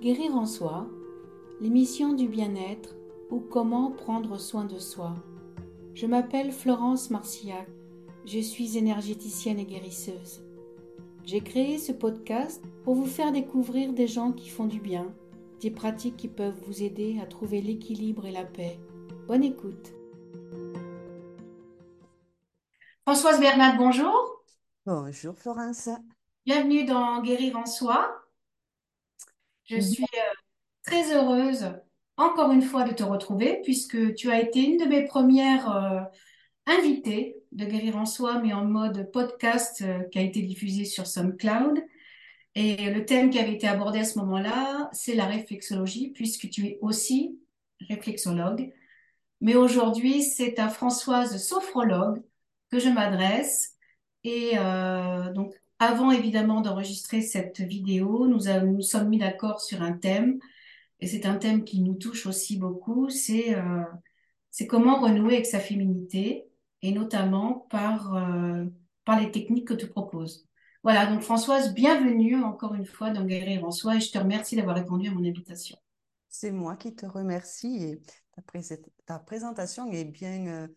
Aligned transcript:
Guérir 0.00 0.36
en 0.36 0.46
soi, 0.46 0.86
l'émission 1.60 2.12
du 2.12 2.28
bien-être 2.28 2.94
ou 3.30 3.40
comment 3.40 3.90
prendre 3.90 4.38
soin 4.38 4.64
de 4.64 4.78
soi. 4.78 5.16
Je 5.92 6.06
m'appelle 6.06 6.52
Florence 6.52 7.10
Marcillac, 7.10 7.66
je 8.24 8.38
suis 8.38 8.78
énergéticienne 8.78 9.58
et 9.58 9.64
guérisseuse. 9.64 10.44
J'ai 11.24 11.40
créé 11.40 11.78
ce 11.78 11.90
podcast 11.90 12.62
pour 12.84 12.94
vous 12.94 13.06
faire 13.06 13.32
découvrir 13.32 13.92
des 13.92 14.06
gens 14.06 14.30
qui 14.30 14.48
font 14.48 14.66
du 14.66 14.78
bien, 14.78 15.12
des 15.60 15.72
pratiques 15.72 16.16
qui 16.16 16.28
peuvent 16.28 16.60
vous 16.68 16.84
aider 16.84 17.18
à 17.20 17.26
trouver 17.26 17.60
l'équilibre 17.60 18.24
et 18.24 18.32
la 18.32 18.44
paix. 18.44 18.78
Bonne 19.26 19.42
écoute. 19.42 19.92
Françoise 23.02 23.40
Bernard, 23.40 23.76
bonjour. 23.76 24.44
Bonjour 24.86 25.36
Florence. 25.36 25.88
Bienvenue 26.46 26.84
dans 26.84 27.20
Guérir 27.20 27.56
en 27.58 27.66
soi. 27.66 28.07
Je 29.68 29.76
Mhm. 29.76 29.82
suis 29.82 30.04
euh, 30.04 30.34
très 30.86 31.14
heureuse 31.14 31.72
encore 32.16 32.52
une 32.52 32.62
fois 32.62 32.84
de 32.84 32.92
te 32.94 33.02
retrouver 33.02 33.60
puisque 33.62 34.14
tu 34.14 34.30
as 34.30 34.40
été 34.40 34.60
une 34.64 34.78
de 34.78 34.86
mes 34.86 35.04
premières 35.06 35.70
euh, 35.76 36.00
invitées 36.66 37.36
de 37.52 37.64
Guérir 37.66 37.96
en 37.96 38.06
soi, 38.06 38.40
mais 38.42 38.52
en 38.52 38.64
mode 38.64 39.10
podcast 39.12 39.82
euh, 39.82 40.02
qui 40.12 40.18
a 40.18 40.22
été 40.22 40.42
diffusé 40.42 40.84
sur 40.84 41.06
SoundCloud. 41.06 41.80
Et 42.54 42.90
le 42.90 43.04
thème 43.06 43.30
qui 43.30 43.38
avait 43.38 43.54
été 43.54 43.68
abordé 43.68 44.00
à 44.00 44.04
ce 44.04 44.18
moment-là, 44.18 44.90
c'est 44.92 45.14
la 45.14 45.26
réflexologie 45.26 46.10
puisque 46.10 46.50
tu 46.50 46.66
es 46.66 46.78
aussi 46.82 47.38
réflexologue. 47.88 48.72
Mais 49.40 49.54
aujourd'hui, 49.56 50.22
c'est 50.22 50.58
à 50.58 50.68
Françoise 50.68 51.42
sophrologue 51.42 52.22
que 52.70 52.78
je 52.80 52.88
m'adresse. 52.88 53.76
Et 54.24 54.52
euh, 54.58 55.32
donc, 55.32 55.54
avant 55.78 56.10
évidemment 56.10 56.60
d'enregistrer 56.60 57.22
cette 57.22 57.60
vidéo, 57.60 58.26
nous 58.26 58.44
nous 58.66 58.82
sommes 58.82 59.08
mis 59.08 59.18
d'accord 59.18 59.60
sur 59.60 59.82
un 59.82 59.92
thème. 59.92 60.38
Et 61.00 61.06
c'est 61.06 61.26
un 61.26 61.36
thème 61.36 61.64
qui 61.64 61.80
nous 61.80 61.94
touche 61.94 62.26
aussi 62.26 62.58
beaucoup. 62.58 63.08
C'est 63.08 63.54
euh, 63.54 63.84
comment 64.68 65.00
renouer 65.00 65.34
avec 65.34 65.46
sa 65.46 65.60
féminité 65.60 66.48
et 66.82 66.92
notamment 66.92 67.66
par, 67.70 68.14
euh, 68.16 68.64
par 69.04 69.20
les 69.20 69.30
techniques 69.30 69.68
que 69.68 69.74
tu 69.74 69.86
proposes. 69.86 70.48
Voilà, 70.82 71.06
donc 71.06 71.22
Françoise, 71.22 71.74
bienvenue 71.74 72.36
encore 72.36 72.74
une 72.74 72.86
fois 72.86 73.10
dans 73.10 73.24
Guérir 73.24 73.64
en 73.64 73.70
soi 73.70 73.96
et 73.96 74.00
je 74.00 74.12
te 74.12 74.18
remercie 74.18 74.56
d'avoir 74.56 74.76
répondu 74.76 75.08
à 75.08 75.12
mon 75.12 75.24
invitation. 75.24 75.76
C'est 76.28 76.52
moi 76.52 76.76
qui 76.76 76.94
te 76.94 77.06
remercie 77.06 77.82
et 77.82 78.00
ta 79.06 79.18
présentation 79.18 79.90
est 79.90 80.04
bien 80.04 80.46
euh, 80.46 80.68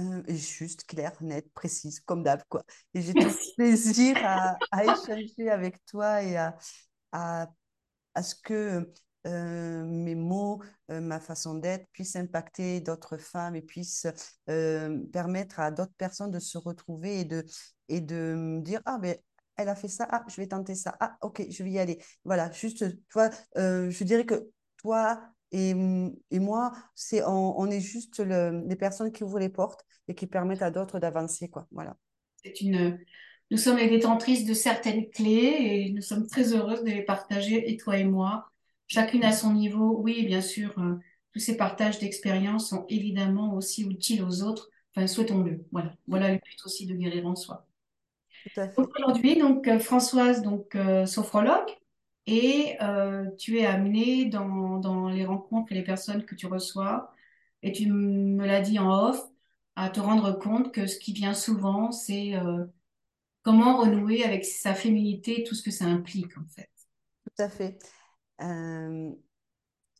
euh, 0.00 0.22
juste, 0.34 0.84
claire, 0.84 1.16
nette, 1.22 1.52
précise, 1.52 2.00
comme 2.00 2.22
d'hab, 2.22 2.42
quoi. 2.48 2.64
Et 2.94 3.02
j'ai 3.02 3.14
tout 3.14 3.30
plaisir 3.56 4.16
à, 4.22 4.56
à 4.70 4.84
échanger 4.84 5.50
avec 5.50 5.84
toi 5.86 6.22
et 6.22 6.36
à, 6.36 6.56
à, 7.12 7.48
à 8.14 8.22
ce 8.22 8.34
que 8.34 8.92
euh, 9.26 9.84
mes 9.84 10.14
mots, 10.14 10.62
euh, 10.90 11.00
ma 11.00 11.20
façon 11.20 11.54
d'être 11.54 11.86
puissent 11.92 12.16
impacter 12.16 12.80
d'autres 12.80 13.18
femmes 13.18 13.56
et 13.56 13.62
puissent 13.62 14.06
permettre 15.12 15.60
à 15.60 15.70
d'autres 15.70 15.94
personnes 15.98 16.30
de 16.30 16.38
se 16.40 16.58
retrouver 16.58 17.20
et 17.20 17.24
de, 17.24 17.44
et 17.88 18.00
de 18.00 18.34
me 18.36 18.60
dire, 18.62 18.80
ah 18.86 18.98
ben, 18.98 19.16
elle 19.56 19.68
a 19.68 19.76
fait 19.76 19.88
ça, 19.88 20.06
ah, 20.10 20.24
je 20.28 20.36
vais 20.36 20.46
tenter 20.46 20.74
ça, 20.74 20.96
ah, 21.00 21.16
ok, 21.22 21.44
je 21.50 21.62
vais 21.62 21.70
y 21.70 21.78
aller. 21.78 22.02
Voilà, 22.24 22.50
juste, 22.52 22.78
tu 22.88 22.98
vois, 23.12 23.30
je 23.56 24.04
dirais 24.04 24.24
que 24.26 24.50
toi 24.78 25.20
et, 25.52 25.74
et 26.30 26.38
moi, 26.38 26.72
c'est, 26.94 27.24
on, 27.24 27.58
on 27.58 27.70
est 27.70 27.80
juste 27.80 28.18
le, 28.20 28.64
les 28.66 28.76
personnes 28.76 29.12
qui 29.12 29.24
ouvrent 29.24 29.38
les 29.38 29.48
portes 29.48 29.84
et 30.08 30.14
qui 30.14 30.26
permettent 30.26 30.62
à 30.62 30.70
d'autres 30.70 30.98
d'avancer, 30.98 31.48
quoi. 31.48 31.66
Voilà. 31.70 31.96
C'est 32.42 32.60
une, 32.60 32.98
nous 33.50 33.58
sommes 33.58 33.78
les 33.78 33.88
détentrices 33.88 34.44
de 34.44 34.54
certaines 34.54 35.10
clés 35.10 35.56
et 35.58 35.92
nous 35.92 36.02
sommes 36.02 36.26
très 36.26 36.54
heureuses 36.54 36.84
de 36.84 36.90
les 36.90 37.02
partager, 37.02 37.70
et 37.70 37.76
toi 37.76 37.98
et 37.98 38.04
moi, 38.04 38.46
chacune 38.86 39.24
à 39.24 39.32
son 39.32 39.52
niveau. 39.52 39.98
Oui, 40.00 40.24
bien 40.24 40.40
sûr, 40.40 40.72
euh, 40.78 40.96
tous 41.32 41.40
ces 41.40 41.56
partages 41.56 41.98
d'expériences 41.98 42.68
sont 42.68 42.86
évidemment 42.88 43.54
aussi 43.54 43.82
utiles 43.84 44.22
aux 44.22 44.42
autres. 44.42 44.70
Enfin, 44.94 45.06
souhaitons-le. 45.06 45.64
Voilà. 45.70 45.94
Voilà 46.08 46.32
le 46.32 46.38
but 46.38 46.58
aussi 46.64 46.86
de 46.86 46.94
guérir 46.94 47.26
en 47.26 47.36
soi. 47.36 47.66
Aujourd'hui, 48.76 49.38
donc 49.38 49.68
euh, 49.68 49.78
Françoise, 49.78 50.42
donc 50.42 50.74
euh, 50.74 51.04
sophrologue, 51.04 51.70
et 52.26 52.76
euh, 52.82 53.26
tu 53.38 53.58
es 53.58 53.66
amenée 53.66 54.26
dans, 54.26 54.78
dans 54.78 55.08
les 55.08 55.24
rencontres 55.24 55.72
et 55.72 55.74
les 55.74 55.84
personnes 55.84 56.24
que 56.24 56.34
tu 56.34 56.46
reçois, 56.46 57.12
et 57.62 57.72
tu 57.72 57.90
me 57.90 58.46
l'as 58.46 58.60
dit 58.60 58.78
en 58.78 58.90
off, 58.90 59.20
à 59.76 59.90
te 59.90 60.00
rendre 60.00 60.32
compte 60.32 60.72
que 60.72 60.86
ce 60.86 60.98
qui 60.98 61.12
vient 61.12 61.34
souvent, 61.34 61.92
c'est 61.92 62.36
euh, 62.36 62.64
comment 63.42 63.78
renouer 63.78 64.24
avec 64.24 64.44
sa 64.44 64.74
féminité 64.74 65.44
tout 65.44 65.54
ce 65.54 65.62
que 65.62 65.70
ça 65.70 65.86
implique 65.86 66.36
en 66.38 66.44
fait. 66.54 66.68
Tout 67.24 67.42
à 67.42 67.48
fait. 67.48 67.78
Euh, 68.42 69.10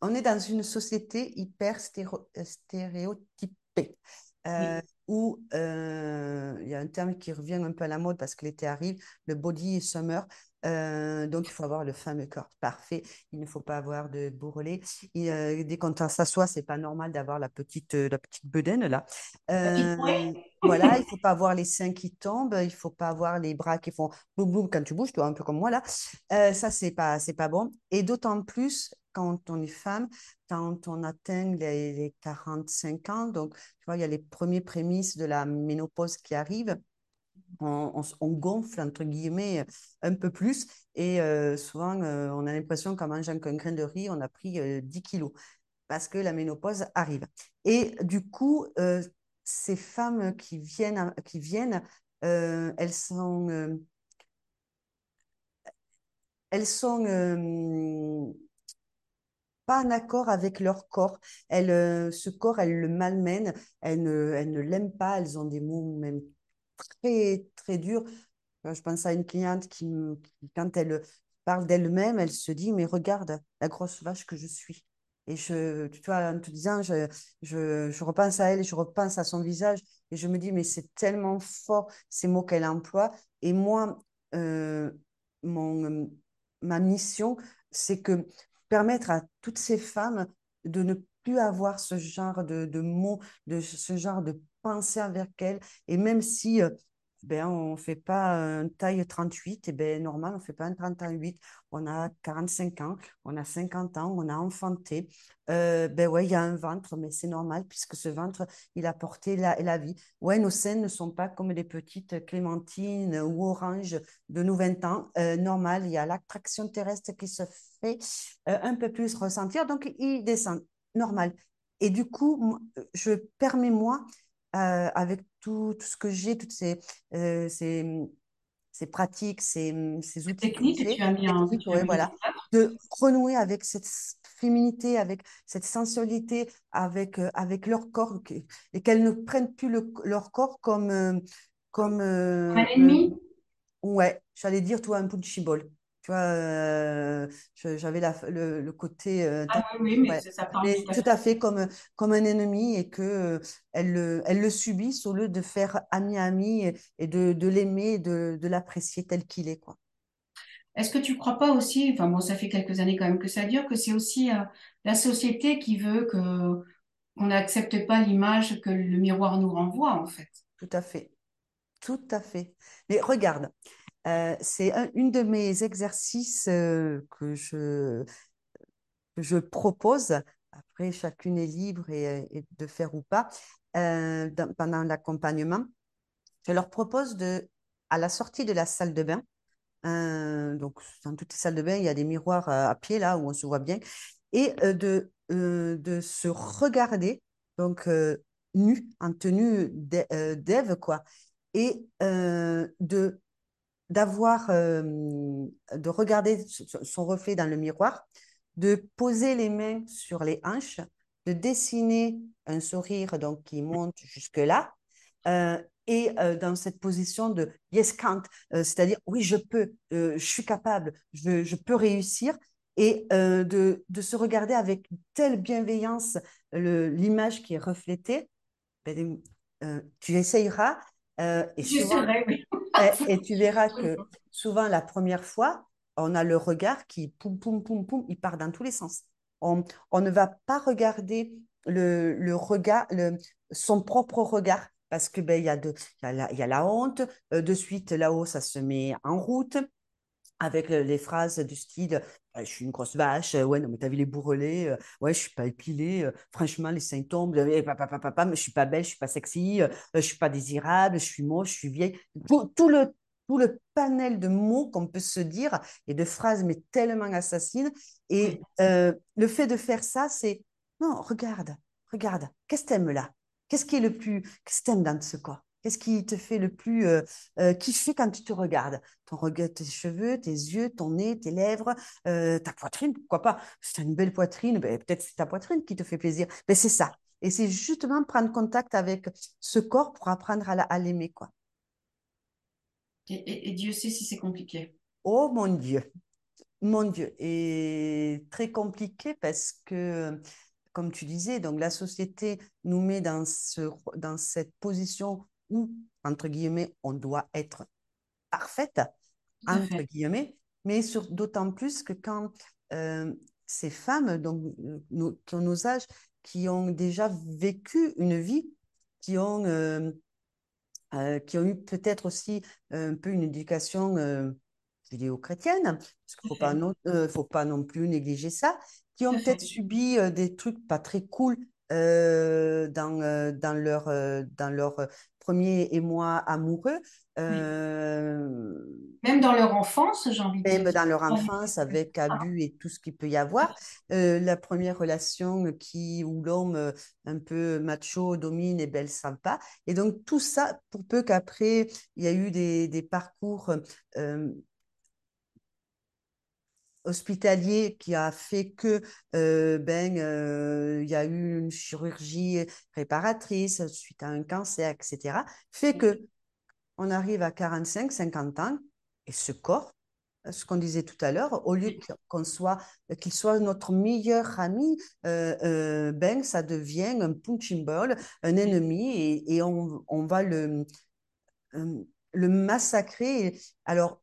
on 0.01 0.15
est 0.15 0.21
dans 0.21 0.39
une 0.39 0.63
société 0.63 1.33
hyper 1.39 1.77
stéro- 1.79 2.27
stéréotypée, 2.43 3.97
Oui. 4.45 4.81
où 5.07 5.43
il 5.53 6.67
y 6.67 6.73
a 6.73 6.79
un 6.79 6.87
terme 6.87 7.17
qui 7.17 7.31
revient 7.31 7.55
un 7.55 7.71
peu 7.71 7.83
à 7.83 7.87
la 7.87 7.97
mode 7.99 8.17
parce 8.17 8.35
que 8.35 8.45
l'été 8.45 8.67
arrive, 8.67 9.03
le 9.27 9.35
body 9.35 9.81
summer. 9.81 10.27
Euh, 10.65 11.27
donc, 11.27 11.47
il 11.47 11.51
faut 11.51 11.63
avoir 11.63 11.83
le 11.83 11.93
fameux 11.93 12.25
corps 12.25 12.49
parfait. 12.59 13.03
Il 13.31 13.39
ne 13.39 13.45
faut 13.45 13.59
pas 13.59 13.77
avoir 13.77 14.09
de 14.09 14.29
bourrelet. 14.29 14.81
Et, 15.15 15.31
euh, 15.31 15.63
dès 15.63 15.77
qu'on 15.77 15.95
s'assoit, 15.95 16.47
c'est 16.47 16.63
pas 16.63 16.77
normal 16.77 17.11
d'avoir 17.11 17.39
la 17.39 17.49
petite, 17.49 17.95
euh, 17.95 18.09
la 18.09 18.17
petite 18.17 18.45
bedaine 18.45 18.87
là. 18.87 19.05
Petite 19.47 19.49
Euh, 19.49 20.33
voilà, 20.63 20.97
il 20.99 21.05
faut 21.05 21.17
pas 21.17 21.31
avoir 21.31 21.55
les 21.55 21.65
seins 21.65 21.93
qui 21.93 22.11
tombent. 22.11 22.57
Il 22.61 22.73
faut 22.73 22.91
pas 22.91 23.09
avoir 23.09 23.39
les 23.39 23.53
bras 23.53 23.77
qui 23.77 23.91
font 23.91 24.09
boum 24.37 24.51
boum 24.51 24.69
quand 24.69 24.83
tu 24.83 24.93
bouges, 24.93 25.11
tu 25.11 25.19
vois, 25.19 25.27
un 25.27 25.33
peu 25.33 25.43
comme 25.43 25.57
moi 25.57 25.71
là. 25.71 25.81
Ça, 26.53 26.71
c'est 26.71 26.91
pas, 26.91 27.19
c'est 27.19 27.33
pas 27.33 27.47
bon. 27.47 27.71
Et 27.89 28.03
d'autant 28.03 28.41
plus 28.43 28.93
quand 29.13 29.49
on 29.49 29.61
est 29.61 29.67
femme, 29.67 30.07
quand 30.49 30.87
on 30.87 31.03
atteint 31.03 31.55
les, 31.55 31.93
les 31.93 32.15
45 32.21 33.09
ans, 33.09 33.27
donc 33.27 33.55
tu 33.55 33.85
vois, 33.85 33.97
il 33.97 34.01
y 34.01 34.03
a 34.03 34.07
les 34.07 34.19
premiers 34.19 34.61
prémices 34.61 35.17
de 35.17 35.25
la 35.25 35.45
ménopause 35.45 36.17
qui 36.17 36.35
arrivent. 36.35 36.77
On, 37.59 37.91
on, 37.95 38.01
on 38.21 38.29
gonfle, 38.31 38.81
entre 38.81 39.03
guillemets, 39.03 39.65
un 40.01 40.15
peu 40.15 40.31
plus. 40.31 40.67
Et 40.95 41.21
euh, 41.21 41.57
souvent, 41.57 42.01
euh, 42.01 42.29
on 42.31 42.47
a 42.47 42.53
l'impression 42.53 42.95
qu'en 42.95 43.07
mangeant 43.07 43.37
qu'un 43.39 43.55
grain 43.55 43.71
de 43.71 43.83
riz, 43.83 44.09
on 44.09 44.21
a 44.21 44.27
pris 44.29 44.59
euh, 44.59 44.81
10 44.81 45.01
kilos 45.01 45.31
parce 45.87 46.07
que 46.07 46.17
la 46.17 46.33
ménopause 46.33 46.85
arrive. 46.95 47.27
Et 47.65 47.95
du 48.03 48.27
coup, 48.29 48.65
euh, 48.79 49.03
ces 49.43 49.75
femmes 49.75 50.35
qui 50.37 50.59
viennent, 50.59 51.13
qui 51.25 51.39
viennent 51.39 51.83
elles 52.21 52.93
sont, 52.93 53.79
elles 56.49 56.65
sont 56.65 57.05
pas 59.65 59.83
en 59.83 59.91
accord 59.91 60.29
avec 60.29 60.59
leur 60.59 60.87
corps. 60.89 61.19
Elles, 61.49 61.69
euh, 61.71 62.11
ce 62.11 62.29
corps, 62.29 62.59
elles 62.59 62.79
le 62.79 62.87
malmènent, 62.89 63.53
elles 63.81 64.01
ne, 64.03 64.33
elles 64.35 64.51
ne 64.51 64.59
l'aiment 64.61 64.91
pas, 64.95 65.19
elles 65.19 65.37
ont 65.39 65.45
des 65.45 65.59
mots 65.61 65.95
même 65.97 66.21
très, 66.77 67.45
très. 67.55 67.79
Euh, 68.65 68.73
Je 68.73 68.81
pense 68.81 69.05
à 69.05 69.13
une 69.13 69.25
cliente 69.25 69.67
qui, 69.67 69.87
quand 70.55 70.75
elle 70.77 71.01
parle 71.45 71.65
d'elle-même, 71.65 72.19
elle 72.19 72.31
se 72.31 72.51
dit, 72.51 72.71
mais 72.73 72.85
regarde 72.85 73.41
la 73.59 73.67
grosse 73.67 74.03
vache 74.03 74.25
que 74.25 74.35
je 74.35 74.47
suis. 74.47 74.85
Et 75.27 75.35
je, 75.35 75.87
tu 75.87 76.01
vois, 76.05 76.17
en 76.31 76.39
te 76.39 76.49
disant, 76.51 76.81
je, 76.81 77.07
je, 77.41 78.03
repense 78.03 78.39
à 78.39 78.47
elle, 78.51 78.63
je 78.63 78.75
repense 78.75 79.17
à 79.17 79.23
son 79.23 79.41
visage, 79.41 79.79
et 80.11 80.17
je 80.17 80.27
me 80.27 80.37
dis, 80.37 80.51
mais 80.51 80.63
c'est 80.63 80.93
tellement 80.95 81.39
fort 81.39 81.89
ces 82.09 82.27
mots 82.27 82.43
qu'elle 82.43 82.65
emploie. 82.65 83.11
Et 83.41 83.53
moi, 83.53 83.99
euh, 84.35 84.91
mon, 85.43 86.11
ma 86.61 86.79
mission, 86.79 87.37
c'est 87.71 88.01
que 88.01 88.25
permettre 88.69 89.09
à 89.11 89.21
toutes 89.41 89.57
ces 89.59 89.77
femmes 89.77 90.27
de 90.65 90.83
ne 90.83 90.95
plus 91.23 91.37
avoir 91.39 91.79
ce 91.79 91.97
genre 91.97 92.43
de, 92.43 92.65
de 92.65 92.81
mots, 92.81 93.19
de 93.47 93.61
ce 93.61 93.95
genre 93.97 94.21
de 94.21 94.41
pensée 94.61 94.99
avec 94.99 95.29
elles. 95.41 95.59
Et 95.87 95.97
même 95.97 96.21
si 96.21 96.61
euh, 96.61 96.69
ben, 97.23 97.45
on 97.47 97.73
ne 97.73 97.77
fait 97.77 97.95
pas 97.95 98.33
un 98.35 98.67
taille 98.67 99.05
38, 99.05 99.67
et 99.67 99.71
ben, 99.71 100.01
normal, 100.01 100.33
on 100.33 100.37
ne 100.39 100.43
fait 100.43 100.53
pas 100.53 100.65
un 100.65 100.73
38. 100.73 101.39
On 101.71 101.85
a 101.85 102.09
45 102.23 102.81
ans, 102.81 102.97
on 103.25 103.37
a 103.37 103.43
50 103.45 103.97
ans, 103.97 104.11
on 104.17 104.27
a 104.27 104.35
enfanté. 104.35 105.07
Euh, 105.49 105.87
ben 105.87 106.07
ouais, 106.07 106.25
il 106.25 106.31
y 106.31 106.35
a 106.35 106.41
un 106.41 106.55
ventre, 106.55 106.97
mais 106.97 107.11
c'est 107.11 107.27
normal 107.27 107.65
puisque 107.67 107.95
ce 107.95 108.09
ventre, 108.09 108.47
il 108.75 108.85
a 108.87 108.93
porté 108.93 109.35
la, 109.35 109.55
la 109.61 109.77
vie. 109.77 109.95
Ouais, 110.19 110.39
nos 110.39 110.49
scènes 110.49 110.81
ne 110.81 110.87
sont 110.87 111.11
pas 111.11 111.29
comme 111.29 111.53
des 111.53 111.63
petites 111.63 112.25
clémentines 112.25 113.19
ou 113.19 113.45
oranges 113.45 113.99
de 114.29 114.43
nos 114.43 114.55
20 114.55 114.83
ans. 114.85 115.09
Euh, 115.17 115.37
normal, 115.37 115.85
il 115.85 115.91
y 115.91 115.97
a 115.97 116.05
l'attraction 116.07 116.67
terrestre 116.69 117.11
qui 117.11 117.27
se 117.27 117.43
fait 117.81 117.99
euh, 118.49 118.57
un 118.63 118.75
peu 118.75 118.91
plus 118.91 119.13
ressentir, 119.15 119.65
donc 119.67 119.93
il 119.99 120.23
descend. 120.23 120.65
Normal. 120.95 121.33
Et 121.79 121.89
du 121.89 122.05
coup, 122.05 122.59
je 122.93 123.13
permets, 123.37 123.71
moi, 123.71 124.05
euh, 124.55 124.89
avec 124.95 125.21
tout, 125.39 125.75
tout, 125.79 125.85
ce 125.85 125.97
que 125.97 126.09
j'ai, 126.09 126.37
toutes 126.37 126.51
ces, 126.51 126.79
euh, 127.13 127.47
ces, 127.49 127.85
ces, 128.71 128.87
pratiques, 128.87 129.41
ces, 129.41 129.73
ces 130.01 130.27
outils 130.27 130.35
que 130.51 130.53
technique 130.53 130.77
que 130.79 130.83
tu 130.83 130.97
j'ai, 130.97 131.01
as 131.01 131.11
mis 131.11 131.29
en, 131.29 131.45
que 131.45 131.51
techniques, 131.51 131.61
tu 131.61 131.69
as 131.69 131.71
ouais, 131.71 131.77
mis 131.77 131.83
en 131.83 131.85
voilà, 131.85 132.11
de 132.51 132.75
renouer 132.99 133.35
avec 133.35 133.63
cette 133.63 133.87
féminité, 134.37 134.97
avec 134.97 135.21
cette 135.45 135.65
sensualité, 135.65 136.49
avec, 136.71 137.19
euh, 137.19 137.29
avec 137.33 137.67
leur 137.67 137.91
corps, 137.91 138.19
et 138.73 138.81
qu'elles 138.81 139.03
ne 139.03 139.11
prennent 139.11 139.53
plus 139.53 139.69
le, 139.69 139.93
leur 140.03 140.31
corps 140.31 140.59
comme... 140.61 141.21
comme 141.71 142.01
un 142.01 142.65
ennemi? 142.75 143.15
ouais, 143.83 144.21
j'allais 144.35 144.61
dire, 144.61 144.81
toi, 144.81 144.97
un 144.97 145.07
punching 145.07 145.43
ball. 145.43 145.69
Tu 146.01 146.11
vois, 146.11 146.19
euh, 146.21 147.27
j'avais 147.63 148.01
le, 148.29 148.61
le 148.61 148.71
côté 148.73 149.23
euh, 149.25 149.47
Ah 149.53 149.63
oui, 149.79 149.95
oui, 149.95 149.97
mais 149.97 150.09
ouais, 150.09 150.25
ça, 150.31 150.49
mais 150.61 150.89
tout 150.93 151.03
à 151.05 151.17
fait. 151.17 151.37
comme, 151.37 151.67
comme 151.95 152.13
un 152.13 152.23
ennemi 152.25 152.75
et 152.75 152.89
que 152.89 153.01
euh, 153.03 153.39
elle, 153.73 153.93
le- 153.93 154.23
elle 154.25 154.39
le 154.41 154.49
subisse 154.49 155.05
au 155.05 155.13
lieu 155.13 155.29
de 155.29 155.41
faire 155.41 155.81
ami-ami 155.91 156.65
et, 156.65 156.73
et 156.99 157.07
de, 157.07 157.33
de 157.33 157.47
l'aimer, 157.47 157.99
de, 157.99 158.37
de 158.41 158.47
l'apprécier 158.47 159.05
tel 159.05 159.25
qu'il 159.25 159.47
est, 159.49 159.57
quoi. 159.59 159.77
Est-ce 160.75 160.91
que 160.91 160.97
tu 160.99 161.17
crois 161.17 161.37
pas 161.37 161.51
aussi, 161.51 161.91
enfin 161.93 162.07
bon, 162.07 162.21
ça 162.21 162.35
fait 162.35 162.49
quelques 162.49 162.79
années 162.79 162.95
quand 162.97 163.05
même 163.05 163.19
que 163.19 163.27
ça 163.27 163.45
dure, 163.45 163.67
que 163.67 163.75
c'est 163.75 163.93
aussi 163.93 164.31
euh, 164.31 164.43
la 164.85 164.95
société 164.95 165.59
qui 165.59 165.77
veut 165.77 166.05
que 166.05 166.63
qu'on 167.17 167.27
n'accepte 167.27 167.87
pas 167.87 168.01
l'image 168.01 168.61
que 168.61 168.69
le 168.69 168.97
miroir 168.97 169.39
nous 169.39 169.49
renvoie, 169.51 169.93
en 170.01 170.07
fait? 170.07 170.29
Tout 170.57 170.69
à 170.73 170.81
fait, 170.81 171.11
tout 171.81 172.07
à 172.11 172.21
fait. 172.21 172.53
Mais 172.89 173.01
regarde, 173.01 173.51
euh, 174.07 174.35
c'est 174.41 174.73
un, 174.73 174.89
une 174.95 175.11
de 175.11 175.21
mes 175.23 175.63
exercices 175.63 176.47
euh, 176.47 177.01
que 177.11 177.35
je, 177.35 178.03
que 179.15 179.21
je 179.21 179.37
propose. 179.37 180.13
Après, 180.51 180.91
chacune 180.91 181.37
est 181.37 181.47
libre 181.47 181.89
et, 181.89 182.27
et 182.31 182.45
de 182.57 182.67
faire 182.67 182.93
ou 182.95 183.01
pas 183.03 183.29
euh, 183.77 184.29
pendant 184.57 184.83
l'accompagnement. 184.83 185.65
Je 186.47 186.53
leur 186.53 186.69
propose 186.69 187.17
de, 187.17 187.49
à 187.89 187.97
la 187.97 188.09
sortie 188.09 188.45
de 188.45 188.53
la 188.53 188.65
salle 188.65 188.93
de 188.93 189.03
bain, 189.03 189.23
euh, 189.85 190.57
donc 190.57 190.79
dans 191.05 191.15
toutes 191.15 191.33
les 191.33 191.39
salles 191.39 191.55
de 191.55 191.61
bain, 191.63 191.77
il 191.77 191.83
y 191.85 191.89
a 191.89 191.93
des 191.95 192.05
miroirs 192.05 192.49
à, 192.49 192.75
pied 192.75 192.99
là 192.99 193.17
où 193.17 193.29
on 193.29 193.33
se 193.33 193.45
voit 193.47 193.59
bien, 193.59 193.79
et 194.33 194.53
euh, 194.63 194.73
de, 194.73 195.11
euh, 195.31 195.77
de 195.77 196.01
se 196.01 196.27
regarder, 196.29 197.23
donc 197.57 197.87
euh, 197.87 198.17
nu, 198.55 198.87
en 198.99 199.13
tenue 199.13 199.69
d'È- 199.73 200.07
euh, 200.13 200.35
d'Ève, 200.35 200.75
quoi, 200.77 201.03
et 201.53 201.85
euh, 202.03 202.67
de 202.79 203.21
d'avoir, 203.91 204.49
euh, 204.49 204.81
de 205.75 205.89
regarder 205.89 206.45
son 206.47 207.05
reflet 207.05 207.35
dans 207.35 207.45
le 207.45 207.57
miroir, 207.57 208.07
de 208.55 208.87
poser 208.95 209.35
les 209.35 209.49
mains 209.49 209.83
sur 209.85 210.23
les 210.23 210.39
hanches, 210.43 210.79
de 211.25 211.33
dessiner 211.33 212.17
un 212.47 212.61
sourire 212.61 213.19
donc 213.19 213.43
qui 213.43 213.61
monte 213.61 213.97
jusque-là, 213.97 214.73
euh, 215.27 215.61
et 215.87 216.11
euh, 216.19 216.37
dans 216.37 216.55
cette 216.55 216.79
position 216.79 217.29
de 217.29 217.51
yes 217.73 217.91
can't, 217.91 218.23
c'est-à-dire 218.51 218.97
oui 219.07 219.21
je 219.23 219.35
peux, 219.35 219.73
je 219.91 220.17
suis 220.17 220.45
capable, 220.45 220.93
je, 221.11 221.43
je 221.43 221.55
peux 221.57 221.75
réussir, 221.75 222.37
et 222.77 223.05
de, 223.11 223.83
de, 223.89 224.01
se 224.01 224.15
regarder 224.15 224.53
avec 224.53 224.87
telle 225.13 225.41
bienveillance 225.41 226.17
l'image 226.53 227.43
qui 227.43 227.55
est 227.55 227.59
reflétée, 227.59 228.29
ben, 228.85 229.19
tu 229.99 230.13
essayeras 230.13 230.79
et 231.19 231.63
souvent 231.63 232.05
J'essaierai, 232.05 232.23
oui. 232.27 232.45
Et, 232.79 233.13
et 233.13 233.21
tu 233.21 233.35
verras 233.35 233.69
que 233.69 233.97
souvent, 234.31 234.67
la 234.67 234.81
première 234.81 235.23
fois, 235.23 235.67
on 235.97 236.15
a 236.15 236.23
le 236.23 236.37
regard 236.37 236.87
qui, 236.87 237.09
poum, 237.19 237.37
poum, 237.39 237.63
poum, 237.63 237.85
poum, 237.85 238.05
il 238.07 238.19
part 238.19 238.37
dans 238.37 238.51
tous 238.51 238.63
les 238.63 238.71
sens. 238.71 239.03
On, 239.41 239.63
on 239.91 240.01
ne 240.01 240.09
va 240.09 240.27
pas 240.45 240.59
regarder 240.59 241.33
le, 241.65 242.13
le 242.13 242.35
regard, 242.35 242.85
le, 242.91 243.17
son 243.51 243.81
propre 243.81 244.19
regard, 244.19 244.67
parce 244.89 245.09
que 245.09 245.21
ben, 245.21 245.41
il 245.41 245.45
y, 245.45 245.49
a 245.49 245.57
de, 245.57 245.73
il 246.01 246.05
y, 246.05 246.09
a 246.09 246.13
la, 246.13 246.31
il 246.31 246.37
y 246.39 246.43
a 246.43 246.47
la 246.47 246.65
honte. 246.65 247.01
Euh, 247.33 247.41
de 247.41 247.53
suite, 247.53 247.91
là-haut, 247.91 248.25
ça 248.25 248.41
se 248.41 248.59
met 248.59 248.93
en 249.03 249.19
route 249.19 249.57
avec 250.41 250.69
les 250.69 250.97
phrases 250.97 251.39
du 251.39 251.55
style 251.55 252.01
je 252.37 252.43
suis 252.45 252.65
une 252.65 252.71
grosse 252.71 252.95
vache, 252.95 253.33
ouais, 253.33 253.59
non, 253.59 253.69
mais 253.69 253.77
t'as 253.77 253.89
vu 253.89 253.95
les 253.97 254.05
bourrelets, 254.05 254.69
euh, 254.69 254.77
ouais, 255.01 255.13
je 255.13 255.19
suis 255.19 255.31
pas 255.31 255.45
épilée, 255.45 256.03
euh, 256.03 256.11
franchement, 256.31 256.71
les 256.71 256.79
seins 256.79 257.03
tombent, 257.03 257.35
euh, 257.37 257.61
papa, 257.63 258.25
mais 258.25 258.35
je 258.35 258.41
suis 258.41 258.51
pas 258.51 258.65
belle, 258.65 258.83
je 258.83 258.89
suis 258.89 258.97
pas 258.97 259.07
sexy, 259.07 259.61
euh, 259.61 259.67
je 259.93 259.99
suis 259.99 260.17
pas 260.17 260.29
désirable, 260.29 260.99
je 260.99 261.05
suis 261.05 261.23
moche, 261.23 261.49
je 261.49 261.53
suis 261.57 261.69
vieille. 261.69 261.97
Tout, 262.27 262.51
tout 262.55 262.69
le, 262.69 262.93
tout 263.27 263.37
le 263.37 263.59
panel 263.73 264.19
de 264.19 264.27
mots 264.27 264.69
qu'on 264.69 264.87
peut 264.87 264.99
se 264.99 265.19
dire 265.19 265.59
et 265.87 265.93
de 265.93 266.05
phrases, 266.05 266.43
mais 266.43 266.61
tellement 266.71 267.05
assassines. 267.13 267.71
Et 268.09 268.41
euh, 268.59 268.93
le 269.15 269.27
fait 269.27 269.47
de 269.47 269.57
faire 269.57 269.83
ça, 269.83 270.07
c'est 270.09 270.41
non, 270.79 271.01
regarde, 271.01 271.55
regarde, 271.91 272.27
qu'est-ce 272.47 272.63
que 272.63 272.69
t'aimes 272.69 272.89
là? 272.89 273.11
Qu'est-ce 273.49 273.65
qui 273.65 273.75
est 273.75 273.81
le 273.81 273.97
plus, 273.97 274.21
qu'est-ce 274.21 274.61
que 274.61 274.65
t'aimes 274.71 274.83
dans 274.83 274.99
ce 275.01 275.17
corps? 275.17 275.41
Qu'est-ce 275.61 275.77
qui 275.77 276.05
te 276.05 276.17
fait 276.17 276.39
le 276.39 276.49
plus 276.49 276.87
euh, 276.87 277.01
euh, 277.39 277.53
kiffer 277.53 277.93
quand 277.93 278.09
tu 278.09 278.23
te 278.23 278.33
regardes? 278.33 278.81
Ton 279.05 279.15
regard, 279.15 279.49
tes 279.53 279.65
cheveux, 279.65 280.19
tes 280.19 280.31
yeux, 280.31 280.69
ton 280.69 280.91
nez, 280.91 281.19
tes 281.19 281.31
lèvres, 281.31 281.75
euh, 282.07 282.39
ta 282.39 282.53
poitrine, 282.53 282.93
pourquoi 282.93 283.21
pas? 283.21 283.39
Si 283.61 283.73
tu 283.73 283.81
as 283.81 283.83
une 283.83 283.95
belle 283.95 284.13
poitrine, 284.13 284.59
ben, 284.59 284.77
peut-être 284.79 285.01
c'est 285.01 285.15
ta 285.15 285.25
poitrine 285.27 285.63
qui 285.63 285.75
te 285.75 285.83
fait 285.83 285.99
plaisir. 285.99 286.27
Ben, 286.47 286.55
c'est 286.55 286.69
ça. 286.69 286.91
Et 287.21 287.29
c'est 287.29 287.47
justement 287.47 288.03
prendre 288.03 288.31
contact 288.31 288.73
avec 288.73 289.07
ce 289.39 289.59
corps 289.59 289.93
pour 289.93 290.07
apprendre 290.07 290.49
à 290.49 290.79
l'aimer. 290.79 291.09
quoi. 291.09 291.29
Et, 293.09 293.13
et, 293.13 293.49
et, 293.49 293.51
Dieu 293.51 293.71
sait 293.73 293.91
si 293.91 294.05
c'est 294.05 294.17
compliqué. 294.17 294.75
Oh 295.03 295.29
mon 295.31 295.47
Dieu, 295.47 295.91
mon 296.61 296.83
Dieu. 296.83 297.13
Et 297.19 298.25
très 298.31 298.51
compliqué 298.51 299.13
parce 299.15 299.53
que 299.65 300.19
comme 300.73 300.91
tu 300.91 301.05
disais, 301.05 301.39
donc 301.39 301.59
la 301.59 301.69
société 301.69 302.39
nous 302.63 302.81
met 302.81 303.01
dans, 303.01 303.25
ce, 303.25 303.69
dans 303.95 304.17
cette 304.17 304.53
position 304.59 305.25
où, 305.51 305.69
entre 306.03 306.27
guillemets, 306.27 306.73
on 306.81 306.93
doit 306.93 307.29
être 307.35 307.67
parfaite, 308.31 308.81
entre 309.45 309.83
guillemets, 309.83 310.35
mais 310.65 310.81
d'autant 311.11 311.51
plus 311.51 311.83
que 311.83 311.93
quand 311.93 312.31
euh, 312.73 313.13
ces 313.45 313.69
femmes, 313.69 314.17
donc, 314.17 314.55
nos, 314.89 315.13
qui 315.25 315.35
ont 315.35 315.41
nos 315.41 315.67
âges, 315.67 315.85
qui 316.23 316.47
ont 316.49 316.71
déjà 316.71 317.11
vécu 317.27 317.93
une 317.97 318.19
vie, 318.19 318.49
qui 319.01 319.17
ont, 319.17 319.45
euh, 319.45 319.91
euh, 320.93 321.19
qui 321.19 321.37
ont 321.37 321.45
eu 321.45 321.55
peut-être 321.55 322.05
aussi 322.05 322.41
un 322.71 322.95
peu 322.95 323.09
une 323.09 323.23
éducation 323.23 323.97
euh, 323.97 324.31
judéo-chrétienne, 324.89 325.63
parce 325.63 326.15
qu'il 326.15 326.29
ne 326.31 326.35
faut, 326.35 326.39
pas 326.39 326.53
non, 326.53 326.73
euh, 326.87 327.07
faut 327.07 327.23
pas 327.23 327.45
non 327.45 327.63
plus 327.63 327.87
négliger 327.87 328.29
ça, 328.29 328.57
qui 328.95 329.07
ont 329.07 329.13
peut-être 329.13 329.41
subi 329.41 329.97
euh, 329.97 330.11
des 330.11 330.35
trucs 330.35 330.65
pas 330.67 330.79
très 330.79 331.01
cool 331.05 331.37
euh, 331.71 332.67
dans, 332.67 333.01
euh, 333.01 333.31
dans, 333.31 333.53
leur, 333.53 333.87
euh, 333.87 334.23
dans 334.37 334.49
leur 334.49 334.75
premier 335.21 335.69
émoi 335.71 336.17
amoureux. 336.17 336.79
Euh... 337.19 338.27
Même 339.03 339.21
dans 339.21 339.33
leur 339.33 339.55
enfance, 339.55 340.07
j'ai 340.11 340.21
envie 340.21 340.41
de 340.41 340.49
Même 340.49 340.63
dire. 340.63 340.73
dans 340.73 340.85
leur 340.85 341.03
enfance, 341.03 341.57
avec 341.57 341.97
abus 341.97 342.41
et 342.41 342.55
tout 342.59 342.69
ce 342.69 342.79
qu'il 342.79 342.95
peut 342.95 343.09
y 343.09 343.17
avoir. 343.17 343.55
Euh, 343.91 344.19
la 344.19 344.37
première 344.37 344.77
relation 344.77 345.51
qui, 345.53 346.03
où 346.03 346.21
l'homme 346.21 346.73
un 347.05 347.19
peu 347.19 347.59
macho 347.59 348.17
domine 348.17 348.59
et 348.59 348.67
belle 348.67 348.89
sympa. 348.89 349.39
Et 349.67 349.73
donc, 349.73 350.03
tout 350.05 350.19
ça, 350.19 350.59
pour 350.69 350.85
peu 350.85 351.03
qu'après, 351.03 351.67
il 351.95 352.03
y 352.03 352.07
a 352.07 352.13
eu 352.13 352.31
des, 352.31 352.67
des 352.67 352.81
parcours 352.81 353.53
euh, 353.97 354.29
hospitalier 356.83 357.77
qui 357.79 357.95
a 357.95 358.11
fait 358.11 358.51
que 358.51 358.81
euh, 359.15 359.57
ben 359.57 359.97
euh, 359.97 360.81
il 360.83 360.89
y 360.89 360.95
a 360.95 361.05
eu 361.05 361.39
une 361.39 361.51
chirurgie 361.51 362.45
réparatrice 362.75 363.65
suite 363.67 364.03
à 364.03 364.07
un 364.07 364.23
cancer, 364.23 364.71
etc., 364.71 365.25
fait 365.51 365.77
que 365.77 366.01
on 366.77 366.89
arrive 366.89 367.21
à 367.21 367.31
45, 367.31 367.91
50 367.91 368.39
ans 368.39 368.57
et 369.05 369.11
ce 369.11 369.31
corps, 369.31 369.75
ce 370.29 370.45
qu'on 370.45 370.57
disait 370.57 370.83
tout 370.83 370.97
à 371.01 371.11
l'heure, 371.11 371.45
au 371.47 371.55
lieu 371.55 371.71
qu'on 372.07 372.23
soit 372.23 372.57
qu'il 372.99 373.13
soit 373.13 373.39
notre 373.39 373.71
meilleur 373.71 374.39
ami, 374.39 374.77
euh, 375.05 375.91
ben 375.91 376.23
ça 376.23 376.43
devient 376.43 376.97
un 377.01 377.13
punching 377.13 377.65
ball, 377.65 377.97
un 378.23 378.35
ennemi 378.35 378.91
et, 378.91 379.35
et 379.35 379.41
on, 379.41 379.83
on, 379.87 380.05
va 380.05 380.23
le 380.23 380.65
le 382.13 382.29
massacrer. 382.29 383.39
Alors 383.65 384.01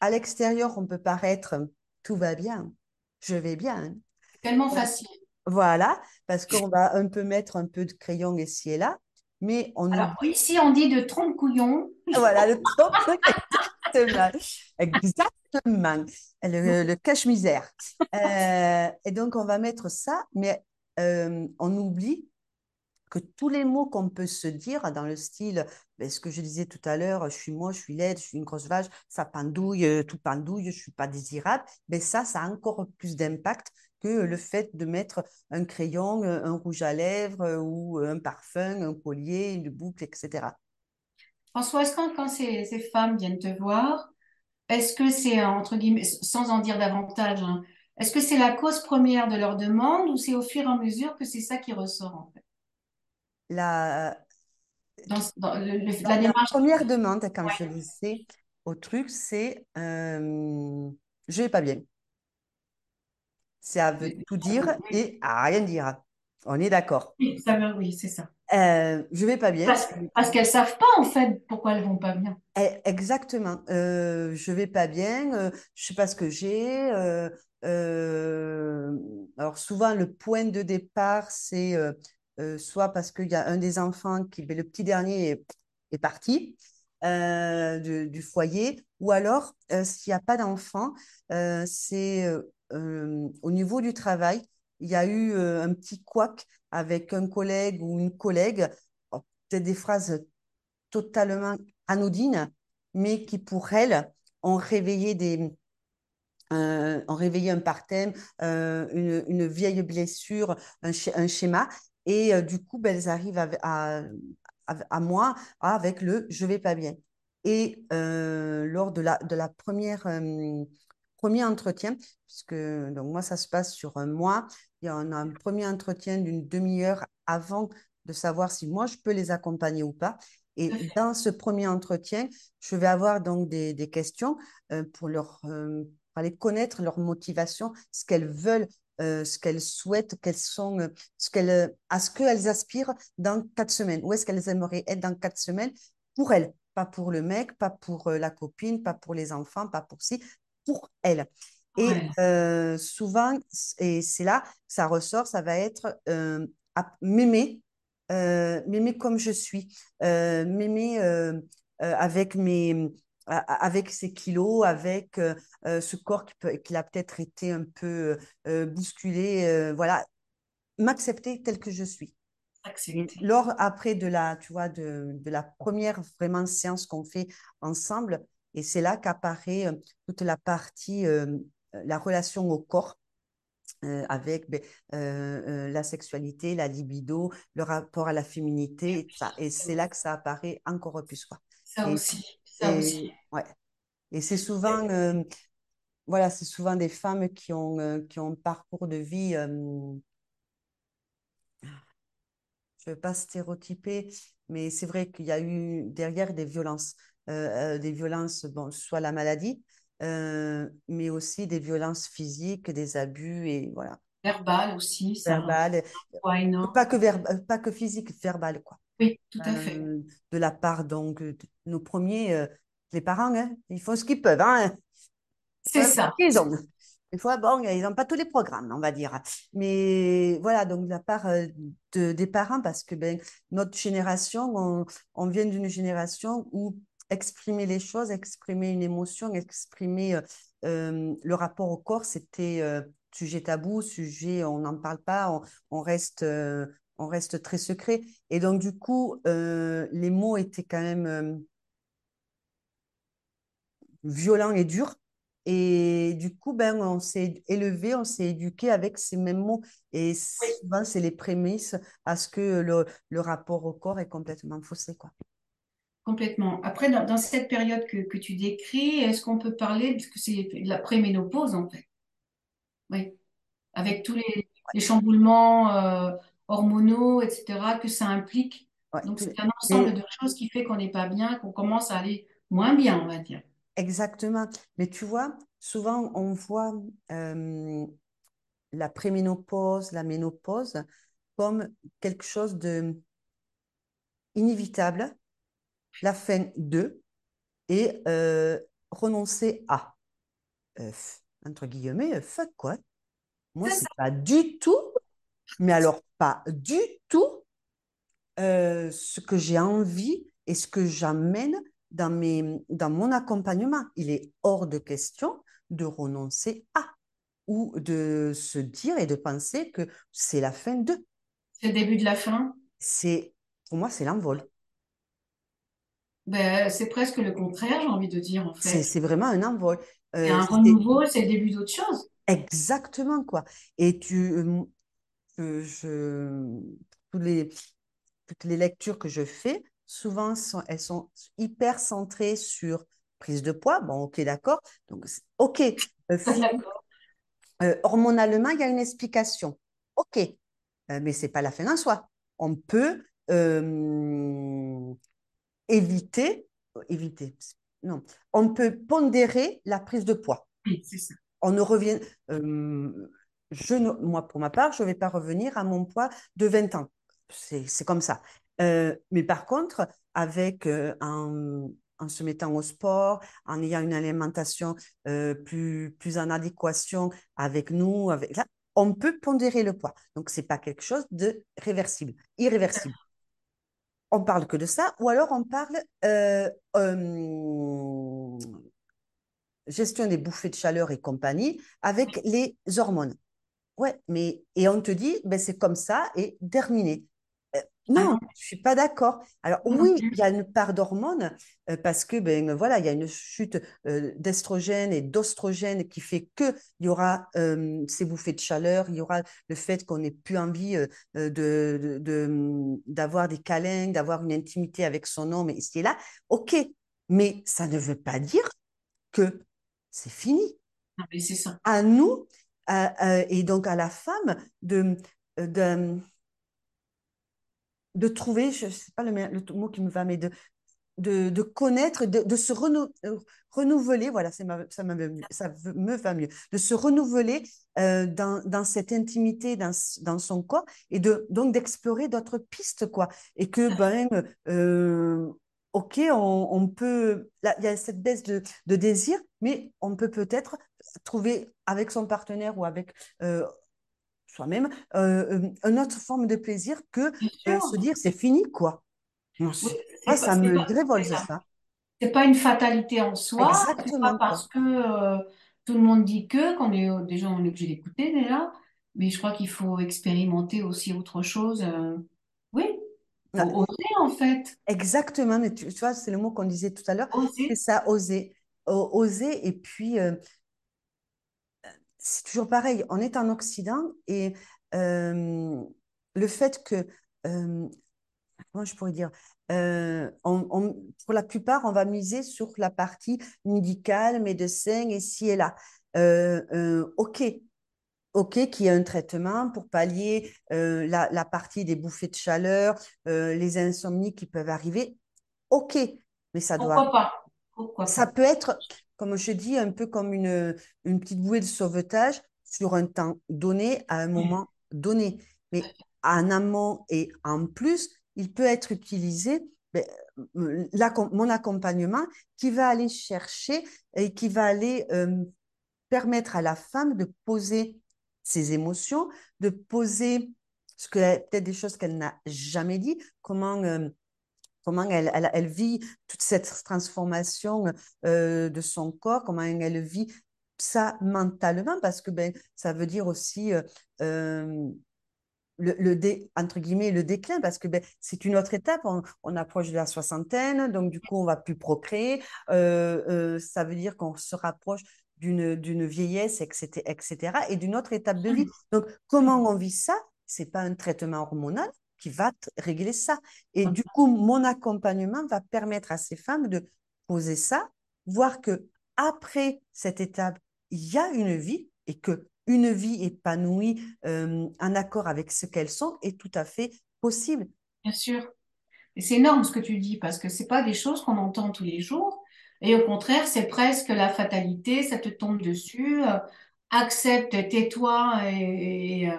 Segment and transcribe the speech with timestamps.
[0.00, 1.68] à l'extérieur, on peut paraître
[2.06, 2.72] tout va bien,
[3.18, 3.92] je vais bien.
[4.40, 5.08] Tellement facile.
[5.44, 8.96] Voilà, parce qu'on va un peu mettre un peu de crayon ici et là,
[9.40, 11.90] mais on Alors, ici, on dit de trompe-couillon.
[12.14, 12.94] Voilà, le trompe
[13.92, 14.44] exactement.
[14.78, 16.06] exactement.
[16.44, 17.68] Le, le cache-misère.
[18.14, 20.62] Euh, et donc, on va mettre ça, mais
[21.00, 22.28] euh, on oublie
[23.10, 25.66] que tous les mots qu'on peut se dire dans le style,
[25.98, 28.24] ben, ce que je disais tout à l'heure, je suis moi, je suis laide, je
[28.24, 32.42] suis une grosse vache, ça pendouille, tout pendouille, je suis pas désirable, ben, ça, ça
[32.42, 33.68] a encore plus d'impact
[34.00, 38.94] que le fait de mettre un crayon, un rouge à lèvres ou un parfum, un
[38.94, 40.48] collier, une boucle, etc.
[41.50, 44.12] François, est-ce que quand ces, ces, femmes viennent te voir,
[44.68, 47.62] est-ce que c'est, entre guillemets, sans en dire davantage, hein,
[47.98, 50.76] est-ce que c'est la cause première de leur demande ou c'est au fur et à
[50.76, 52.45] mesure que c'est ça qui ressort en fait?
[53.50, 54.18] La,
[55.06, 57.52] dans, dans, le, le, dans la, la première demande, quand ouais.
[57.58, 58.26] je le sais,
[58.64, 60.90] au truc, c'est euh,
[61.28, 61.76] je vais pas bien.
[63.60, 65.96] Ça veut tout dire et à rien dire.
[66.44, 67.14] On est d'accord.
[67.18, 68.28] oui, ça va, oui, c'est ça.
[68.52, 69.66] Euh, je vais pas bien.
[69.66, 72.38] Parce, parce qu'elles savent pas, en fait, pourquoi elles vont pas bien.
[72.56, 73.58] Eh, Exactement.
[73.70, 75.34] Euh, je vais pas bien.
[75.34, 76.92] euh, je sais pas ce que j'ai.
[76.92, 77.28] euh,
[79.38, 81.74] alors souvent le point de départ c'est
[82.38, 85.30] euh, soit parce qu'il y a un des enfants qui, ben, le petit dernier
[85.92, 86.56] est, parti
[87.04, 90.92] euh, du, foyer, ou alors euh, s'il n'y a pas d'enfant,
[91.30, 92.30] c'est
[92.70, 94.42] au niveau du travail,
[94.80, 98.68] il y a eu un petit couac avec un collègue ou une collègue.
[99.12, 100.22] Oh, Peut-être des phrases
[100.90, 102.50] totalement anodines,
[102.92, 104.12] mais qui pour elle
[104.42, 105.50] ont réveillé des,
[106.52, 110.92] euh, réveillé un parthème, une, une vieille blessure, un
[111.28, 111.68] schéma.
[112.06, 114.02] Et euh, du coup, ben, elles arrivent à, à,
[114.66, 116.94] à- à moi avec le je vais pas bien.
[117.44, 120.06] Et euh, lors de la, de la première,
[121.16, 121.96] premier entretien,
[122.26, 124.46] puisque donc moi, ça se passe sur un mois,
[124.82, 127.68] il y a un, premier entretien d'une demi-heure avant
[128.04, 130.18] de savoir si moi, je peux les accompagner ou pas.
[130.56, 132.28] Et dans ce premier entretien,
[132.60, 134.36] je vais avoir donc des, des questions
[134.72, 138.66] euh, pour leur euh, pour aller connaître leur motivation, ce qu'elles veulent,
[139.00, 140.88] euh, ce qu'elles souhaitent, quelles sont, euh,
[141.18, 144.00] ce qu'elles, euh, à ce qu'elles aspirent dans quatre semaines.
[144.04, 145.70] Où est-ce qu'elles aimeraient être dans quatre semaines?
[146.14, 149.82] Pour elles, pas pour le mec, pas pour la copine, pas pour les enfants, pas
[149.82, 150.22] pour si,
[150.64, 151.26] pour elles.
[151.76, 153.38] Et Ouais, euh, souvent,
[153.78, 156.46] et c'est là que ça ressort, ça va être euh,
[157.02, 157.60] m'aimer,
[158.10, 159.68] euh, m'aimer comme je suis,
[160.00, 160.98] m'aimer
[161.78, 162.90] avec mes,
[163.26, 165.34] avec ses kilos, avec euh,
[165.66, 170.04] euh, ce corps qui, peut, qui a peut-être été un peu euh, bousculé, voilà,
[170.78, 172.14] m'accepter tel que je suis.
[173.20, 177.28] Lors après de la, tu vois, de, de la première vraiment séance qu'on fait
[177.60, 179.66] ensemble, et c'est là qu'apparaît
[180.06, 181.38] toute la partie, euh,
[181.72, 182.98] la relation au corps.
[183.84, 184.60] euh, avec ben,
[184.94, 189.34] euh, la sexualité, la libido, le rapport à la féminité, et tout ça.
[189.38, 191.38] Et c'est là que ça apparaît encore plus, quoi.
[191.64, 192.24] Ça Et, aussi,
[192.60, 192.98] ça aussi.
[192.98, 193.44] et, ouais.
[194.12, 195.22] Et c'est souvent, euh,
[196.06, 199.48] voilà, c'est souvent des femmes qui ont, euh, qui ont un parcours de vie, euh,
[202.78, 204.08] je ne veux pas stéréotyper,
[204.48, 206.94] mais c'est vrai qu'il y a eu derrière des violences,
[207.26, 209.62] des violences, bon, soit la maladie,
[210.00, 215.38] mais aussi des violences physiques, des abus, et voilà, Verbal aussi, ça
[216.42, 216.72] énorme.
[216.72, 218.78] pas que, verba- pas que physique, verbal, quoi.
[219.00, 219.78] Oui, tout à fait.
[219.78, 221.36] Euh, de la part, donc, de
[221.66, 222.46] nos premiers, euh,
[222.92, 224.74] les parents, hein, ils font ce qu'ils peuvent, hein.
[225.64, 226.14] C'est ça.
[226.18, 226.50] ils ont.
[227.12, 229.20] Des fois, bon, ils n'ont pas tous les programmes, on va dire.
[229.52, 231.46] Mais voilà, donc de la part euh,
[231.92, 233.18] de, des parents, parce que ben,
[233.50, 236.76] notre génération, on, on vient d'une génération où
[237.10, 240.20] exprimer les choses, exprimer une émotion, exprimer
[240.64, 245.42] euh, le rapport au corps, c'était euh, sujet tabou, sujet, on n'en parle pas, on,
[245.70, 246.66] on reste, euh,
[246.98, 248.02] on reste très secret.
[248.30, 251.36] Et donc, du coup, euh, les mots étaient quand même euh,
[254.04, 254.94] violent et dur.
[255.48, 259.62] Et du coup, ben, on s'est élevé, on s'est éduqué avec ces mêmes mots.
[259.92, 264.60] Et souvent, c'est les prémices à ce que le, le rapport au corps est complètement
[264.60, 265.10] faussé, quoi.
[266.04, 266.60] complètement.
[266.62, 270.18] Après, dans, dans cette période que, que tu décris, est-ce qu'on peut parler, parce que
[270.18, 271.86] c'est la préménopause en fait,
[272.90, 273.12] oui,
[273.74, 276.12] avec tous les, les chamboulements euh,
[276.48, 278.68] hormonaux, etc., que ça implique.
[278.92, 279.02] Ouais.
[279.04, 281.90] Donc, c'est un ensemble Mais de choses qui fait qu'on n'est pas bien, qu'on commence
[281.90, 283.42] à aller moins bien, on va dire.
[283.76, 284.46] exactement.
[284.78, 286.72] Mais tu vois, souvent, on voit
[287.12, 287.86] euh,
[288.72, 290.82] la préménopause, la ménopause
[291.36, 291.68] comme
[292.00, 292.96] quelque chose de
[294.34, 295.14] inévitable,
[296.02, 297.00] la fin de,
[297.68, 298.60] et euh,
[298.90, 299.94] renoncer à.
[300.78, 300.92] Euh,
[301.46, 302.76] entre guillemets, euh, fuck quoi.
[303.54, 304.80] Moi, c'est pas du tout,
[305.58, 307.44] mais alors pas du tout
[308.38, 311.54] euh, ce que j'ai envie et ce que j'amène
[311.90, 313.82] dans, mes, dans mon accompagnement.
[313.96, 316.84] Il est hors de question de renoncer à
[317.46, 321.04] ou de se dire et de penser que c'est la fin de.
[321.60, 322.54] C'est le début de la fin.
[322.78, 323.34] C'est,
[323.68, 324.46] pour moi, c'est l'envol.
[326.26, 328.82] Ben, c'est presque le contraire, j'ai envie de dire, en C'est, fait.
[328.82, 329.78] c'est vraiment un envol.
[330.16, 332.10] Euh, un renouveau, c'est le début d'autre chose.
[332.26, 333.44] exactement quoi.
[333.78, 334.62] Et tu, euh,
[335.38, 336.60] je, je-
[337.12, 337.48] tous les,
[338.26, 342.84] toutes les lectures que je fais, souvent, sont, elles sont hyper centrées sur
[343.18, 343.80] prise de poids.
[343.80, 344.60] Bon, ok, d'accord.
[344.88, 345.06] Donc,
[345.38, 345.62] ok,
[346.12, 346.82] euh, D'accord.
[347.62, 349.58] euh, hormonalement, il y a une explication.
[349.96, 350.18] Ok,
[350.90, 352.08] Euh, mais c'est pas la fin en soi.
[352.38, 353.02] On peut
[355.68, 356.48] éviter,
[356.88, 357.34] éviter,
[357.82, 358.02] non,
[358.32, 360.46] on peut pondérer la prise de poids.
[360.66, 361.14] Oui, ça.
[361.42, 362.00] On ne revient,
[363.50, 366.74] ne- moi, pour ma part, je ne vais pas revenir à mon poids de 20
[366.74, 366.90] ans.
[367.28, 368.22] C'est comme ça.
[368.60, 371.68] Euh, mais par contre, avec euh, en,
[372.08, 374.74] se mettant au sport, en ayant une alimentation
[375.08, 378.34] euh, plus, plus en adéquation avec nous, avec,
[378.74, 379.94] on peut pondérer le poids.
[380.14, 382.94] Donc, ce n'est pas quelque chose de réversible, irréversible.
[384.10, 386.48] On parle que de ça, ou alors on parle euh,
[389.66, 393.14] gestion des bouffées de chaleur et compagnie avec les hormones.
[393.76, 397.04] Ouais, mais et on te dit, ben c'est comme ça et terminé.
[397.54, 397.60] Euh,
[397.94, 399.18] Ah non, non, je suis pas d'accord.
[399.42, 401.36] Alors oui, il y a une part d'hormones
[401.70, 406.00] euh, parce que ben voilà, il y a une chute euh, d'estrogène et d'ostrogène qui
[406.00, 409.84] fait que il y aura euh, ces bouffées de chaleur, il y aura le fait
[409.84, 410.76] qu'on n'ait plus envie
[411.14, 415.96] de, d'avoir des câlins, d'avoir une intimité avec son homme et là.
[416.30, 416.56] Ok,
[417.08, 418.48] mais ça ne veut pas dire
[419.12, 419.40] que
[419.90, 420.42] c'est fini
[420.98, 421.58] Non, mais c'est ça.
[421.64, 422.26] à nous
[422.66, 422.86] à-
[423.18, 424.96] à- et donc à la femme de,
[425.38, 426.00] de,
[427.94, 429.12] de trouver, je ne sais pas le,
[429.54, 430.30] mot qui me va, mais de,
[430.98, 433.18] de, de connaître, de, de se renou- euh,
[433.50, 437.42] renouveler, voilà, ma- ça, me, ça me va mieux, de se renouveler
[437.78, 442.86] euh, dans, dans cette intimité, dans, dans son corps, et de, donc d'explorer d'autres pistes,
[442.86, 443.08] quoi.
[443.36, 444.08] Et que, ben,
[444.48, 445.30] euh,
[445.72, 450.10] ok, on, on peut, il y a cette baisse de, de désir, mais on peut
[450.10, 450.56] peut-être
[451.04, 452.92] trouver avec son partenaire ou avec
[453.22, 453.46] euh,
[454.26, 458.82] soi-même euh, euh, une autre forme de plaisir que se dire c'est fini, quoi.
[459.40, 459.48] Oui,
[460.04, 461.42] pas, ça me pas, révolte, ça.
[462.00, 463.52] C'est pas une fatalité en soi.
[463.86, 465.18] C'est pas parce que euh,
[465.64, 468.52] tout le monde dit que qu'on est déjà on est obligé d'écouter déjà.
[468.94, 471.62] Mais je crois qu'il faut expérimenter aussi autre chose.
[472.52, 472.64] oui,
[473.34, 474.58] faut Ouais, oser en fait.
[474.66, 477.82] Exactement, mais tu, tu vois, c'est le mot qu'on disait tout à l'heure, c'est ça,
[477.86, 478.34] oser.
[478.66, 480.16] Oser, et puis euh,
[482.08, 484.34] c'est toujours pareil, on est en Occident et
[484.74, 485.62] euh,
[486.14, 486.86] le fait que,
[487.26, 487.68] euh,
[488.52, 489.10] comment je pourrais dire,
[489.52, 495.00] euh, on- on- pour la plupart, on va miser sur la partie médicale, médecin, et
[495.00, 495.54] ci et là.
[495.96, 497.22] Euh, ok,
[498.14, 502.14] ok, qu'il y a un traitement pour pallier euh, la, la partie des bouffées de
[502.16, 502.76] chaleur,
[503.08, 504.96] euh, les insomnies qui peuvent arriver.
[505.50, 505.78] Ok,
[506.34, 507.24] mais ça doit Pourquoi pas?
[507.54, 508.06] Pourquoi ça pas?
[508.06, 508.64] peut être,
[508.96, 513.20] comme je dis, un peu comme une, une petite bouée de sauvetage sur un temps
[513.28, 514.22] donné, à un Oui.
[514.24, 515.18] moment donné.
[515.52, 515.62] Mais
[516.02, 519.42] en amont et en plus, il peut être utilisé,
[519.74, 519.84] ben,
[520.36, 520.64] euh,
[521.12, 522.04] mon accompagnement
[522.36, 525.24] qui va aller chercher et qui va aller euh,
[525.88, 527.78] permettre à la femme de poser
[528.22, 529.08] ses émotions,
[529.40, 530.30] de poser
[530.76, 533.62] ce que, peut-être des choses qu'elle n'a jamais dit, comment...
[533.62, 533.88] euh,
[534.66, 537.64] comment elle, elle, elle vit toute cette transformation
[538.04, 540.12] euh, de son corps, comment elle vit
[540.58, 543.62] ça mentalement, parce que ben, ça veut dire aussi euh,
[544.02, 544.70] euh,
[545.58, 548.80] le, le dé, entre guillemets, le déclin, parce que ben, c'est une autre étape.
[548.84, 552.22] On, on, approche de la soixantaine, donc du coup, on va plus procréer.
[552.50, 554.82] Euh, euh, ça veut dire qu'on se rapproche
[555.18, 558.46] d'une, d'une vieillesse, etc., etc., et d'une autre étape de vie.
[558.72, 559.94] Donc, comment on vit ça?
[560.26, 563.18] C'est pas un traitement hormonal qui va régler ça.
[563.54, 566.68] Et du coup, mon accompagnement va permettre à ces femmes de
[567.06, 567.68] poser ça,
[568.06, 570.38] voir que après cette étape,
[570.70, 575.46] il y a une vie et que une vie épanouie, euh, en accord avec ce
[575.46, 577.48] qu'elles sont, est tout à fait possible.
[577.82, 578.26] Bien sûr.
[578.94, 581.50] Et c'est énorme ce que tu dis parce que c'est pas des choses qu'on entend
[581.50, 582.22] tous les jours.
[582.62, 586.02] Et au contraire, c'est presque la fatalité, ça te tombe dessus.
[586.04, 586.18] euh,
[586.70, 588.20] accepte, tais-toi.
[588.30, 589.18] Et, et, euh,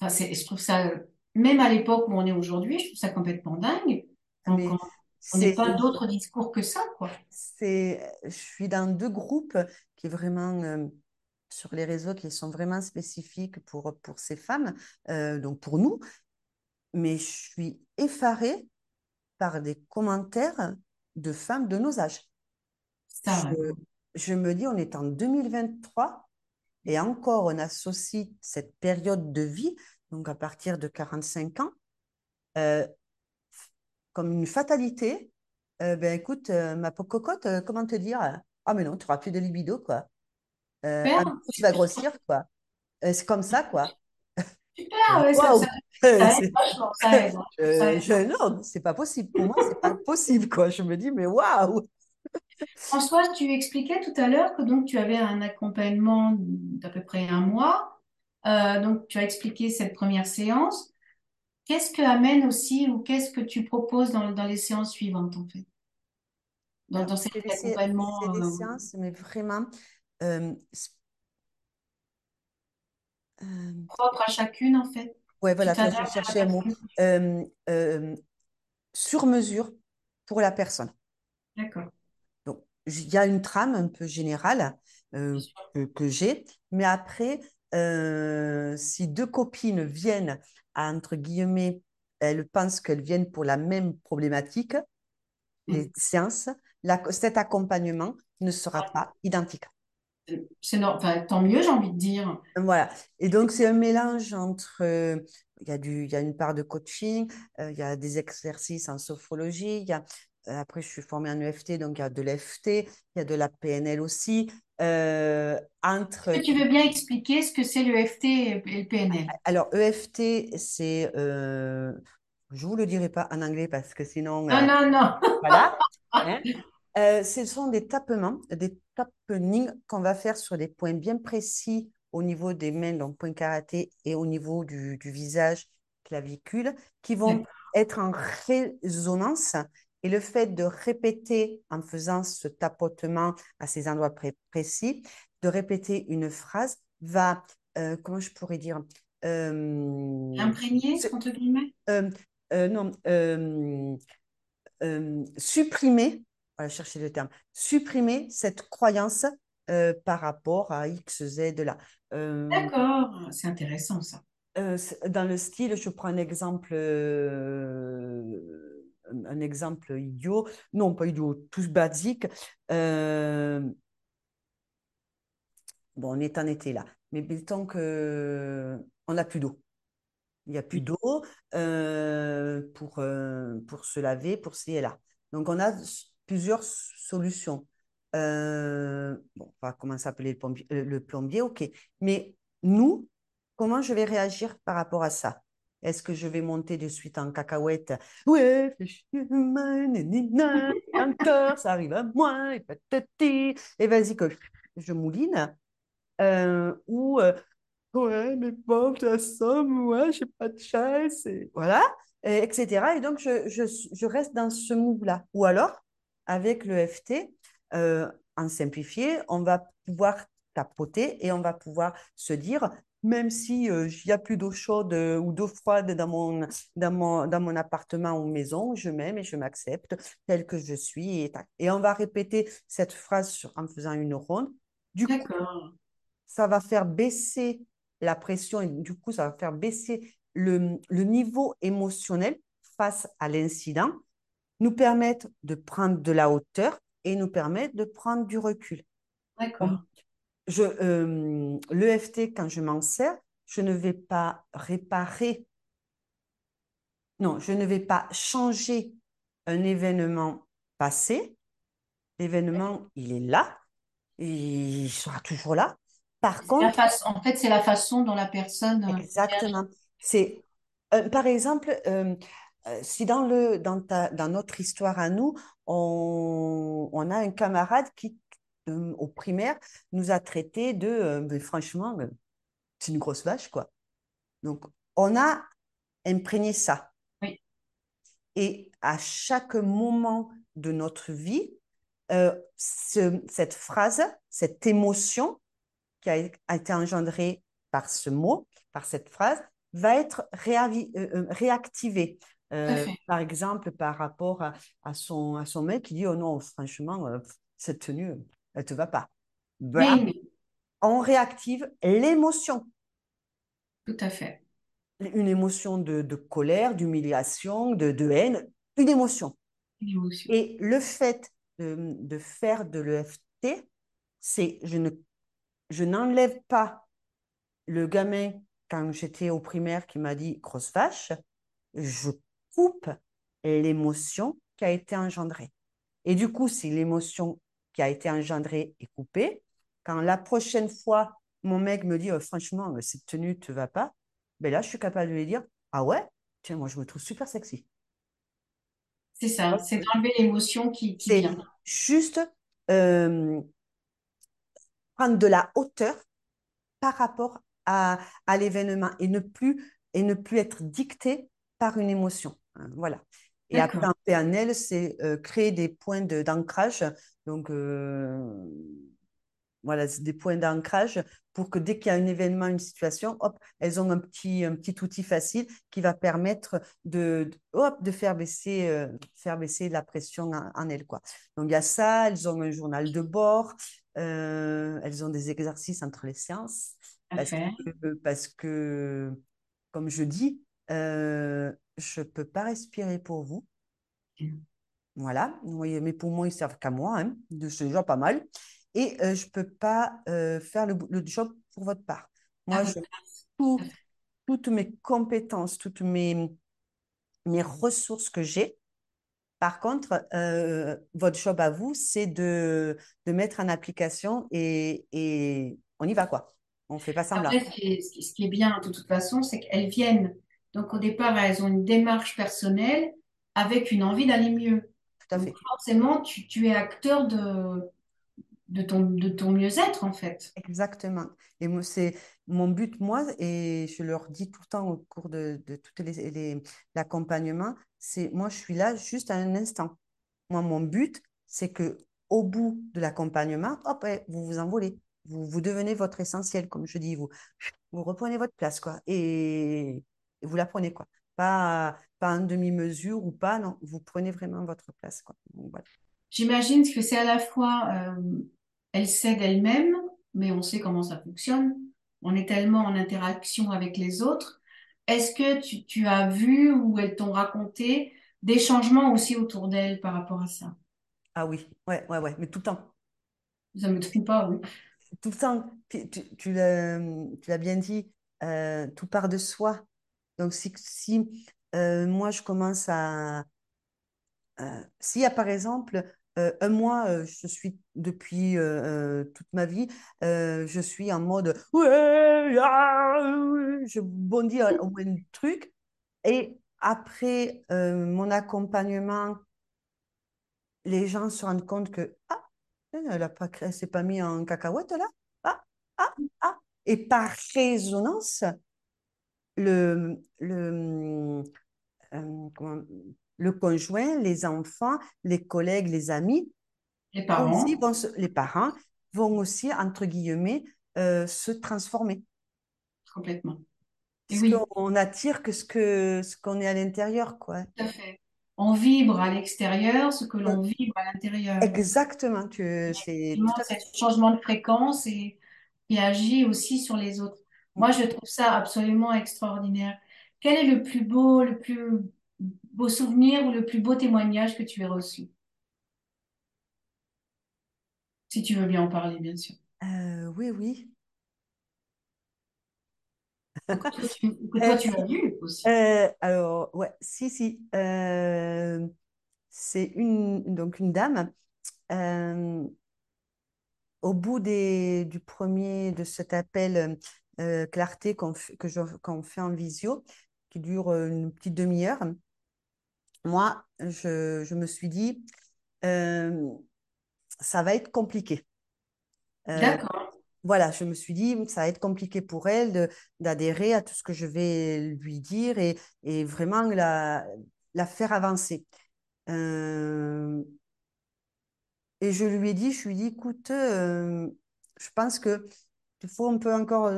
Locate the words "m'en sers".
252.60-253.16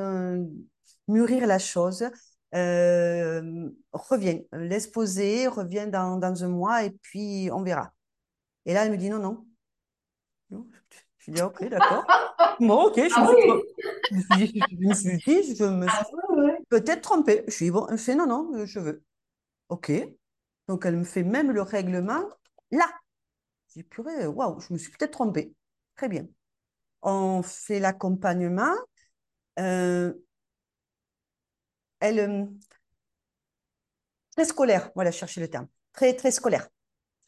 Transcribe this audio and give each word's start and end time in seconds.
mûrir 1.08 1.46
la 1.46 1.58
chose 1.58 2.10
euh, 2.54 3.70
reviens, 3.92 4.40
laisse 4.52 4.86
poser, 4.86 5.48
reviens 5.48 5.86
dans, 5.86 6.16
dans, 6.16 6.44
un 6.44 6.48
mois 6.48 6.84
et 6.84 6.90
puis 6.90 7.50
on 7.52 7.62
verra. 7.62 7.92
Et 8.64 8.72
là, 8.72 8.84
elle 8.84 8.92
me 8.92 8.96
dit 8.96 9.10
non, 9.10 9.18
non. 10.50 10.70
Je 11.18 11.30
dis 11.30 11.42
ok, 11.42 11.68
d'accord. 11.68 12.04
bon, 12.60 12.86
ok, 12.86 12.96
je, 12.96 13.14
ah 13.16 13.30
me, 14.12 14.22
suis 14.22 14.52
dit, 14.52 14.60
je 14.70 14.88
me 14.88 14.94
suis 14.94 15.16
dit, 15.18 15.56
je 15.56 15.64
me 15.64 15.86
ah 15.88 16.04
suis 16.04 16.64
peut-être 16.70 17.02
trompée. 17.02 17.44
Je 17.48 17.52
suis 17.52 17.70
bon, 17.70 17.86
elle 17.88 17.98
fait 17.98 18.14
non, 18.14 18.26
non, 18.26 18.64
je 18.64 18.78
veux. 18.78 19.02
Ok. 19.68 19.92
Donc, 20.68 20.86
elle 20.86 20.96
me 20.96 21.04
fait 21.04 21.24
même 21.24 21.50
le 21.50 21.62
règlement 21.62 22.22
là. 22.70 22.86
Je 23.68 23.80
dis 23.80 23.82
purée, 23.82 24.26
waouh, 24.26 24.58
je 24.60 24.72
me 24.72 24.78
suis 24.78 24.90
peut-être 24.92 25.12
trompée. 25.12 25.54
Très 25.96 26.08
bien. 26.08 26.26
On 27.02 27.42
fait 27.42 27.80
l'accompagnement. 27.80 28.74
Euh, 29.58 30.12
euh, 32.04 32.46
très 34.36 34.44
scolaire, 34.44 34.90
voilà, 34.94 35.10
chercher 35.10 35.40
le 35.40 35.48
terme, 35.48 35.66
très, 35.92 36.14
très 36.14 36.30
scolaire. 36.30 36.68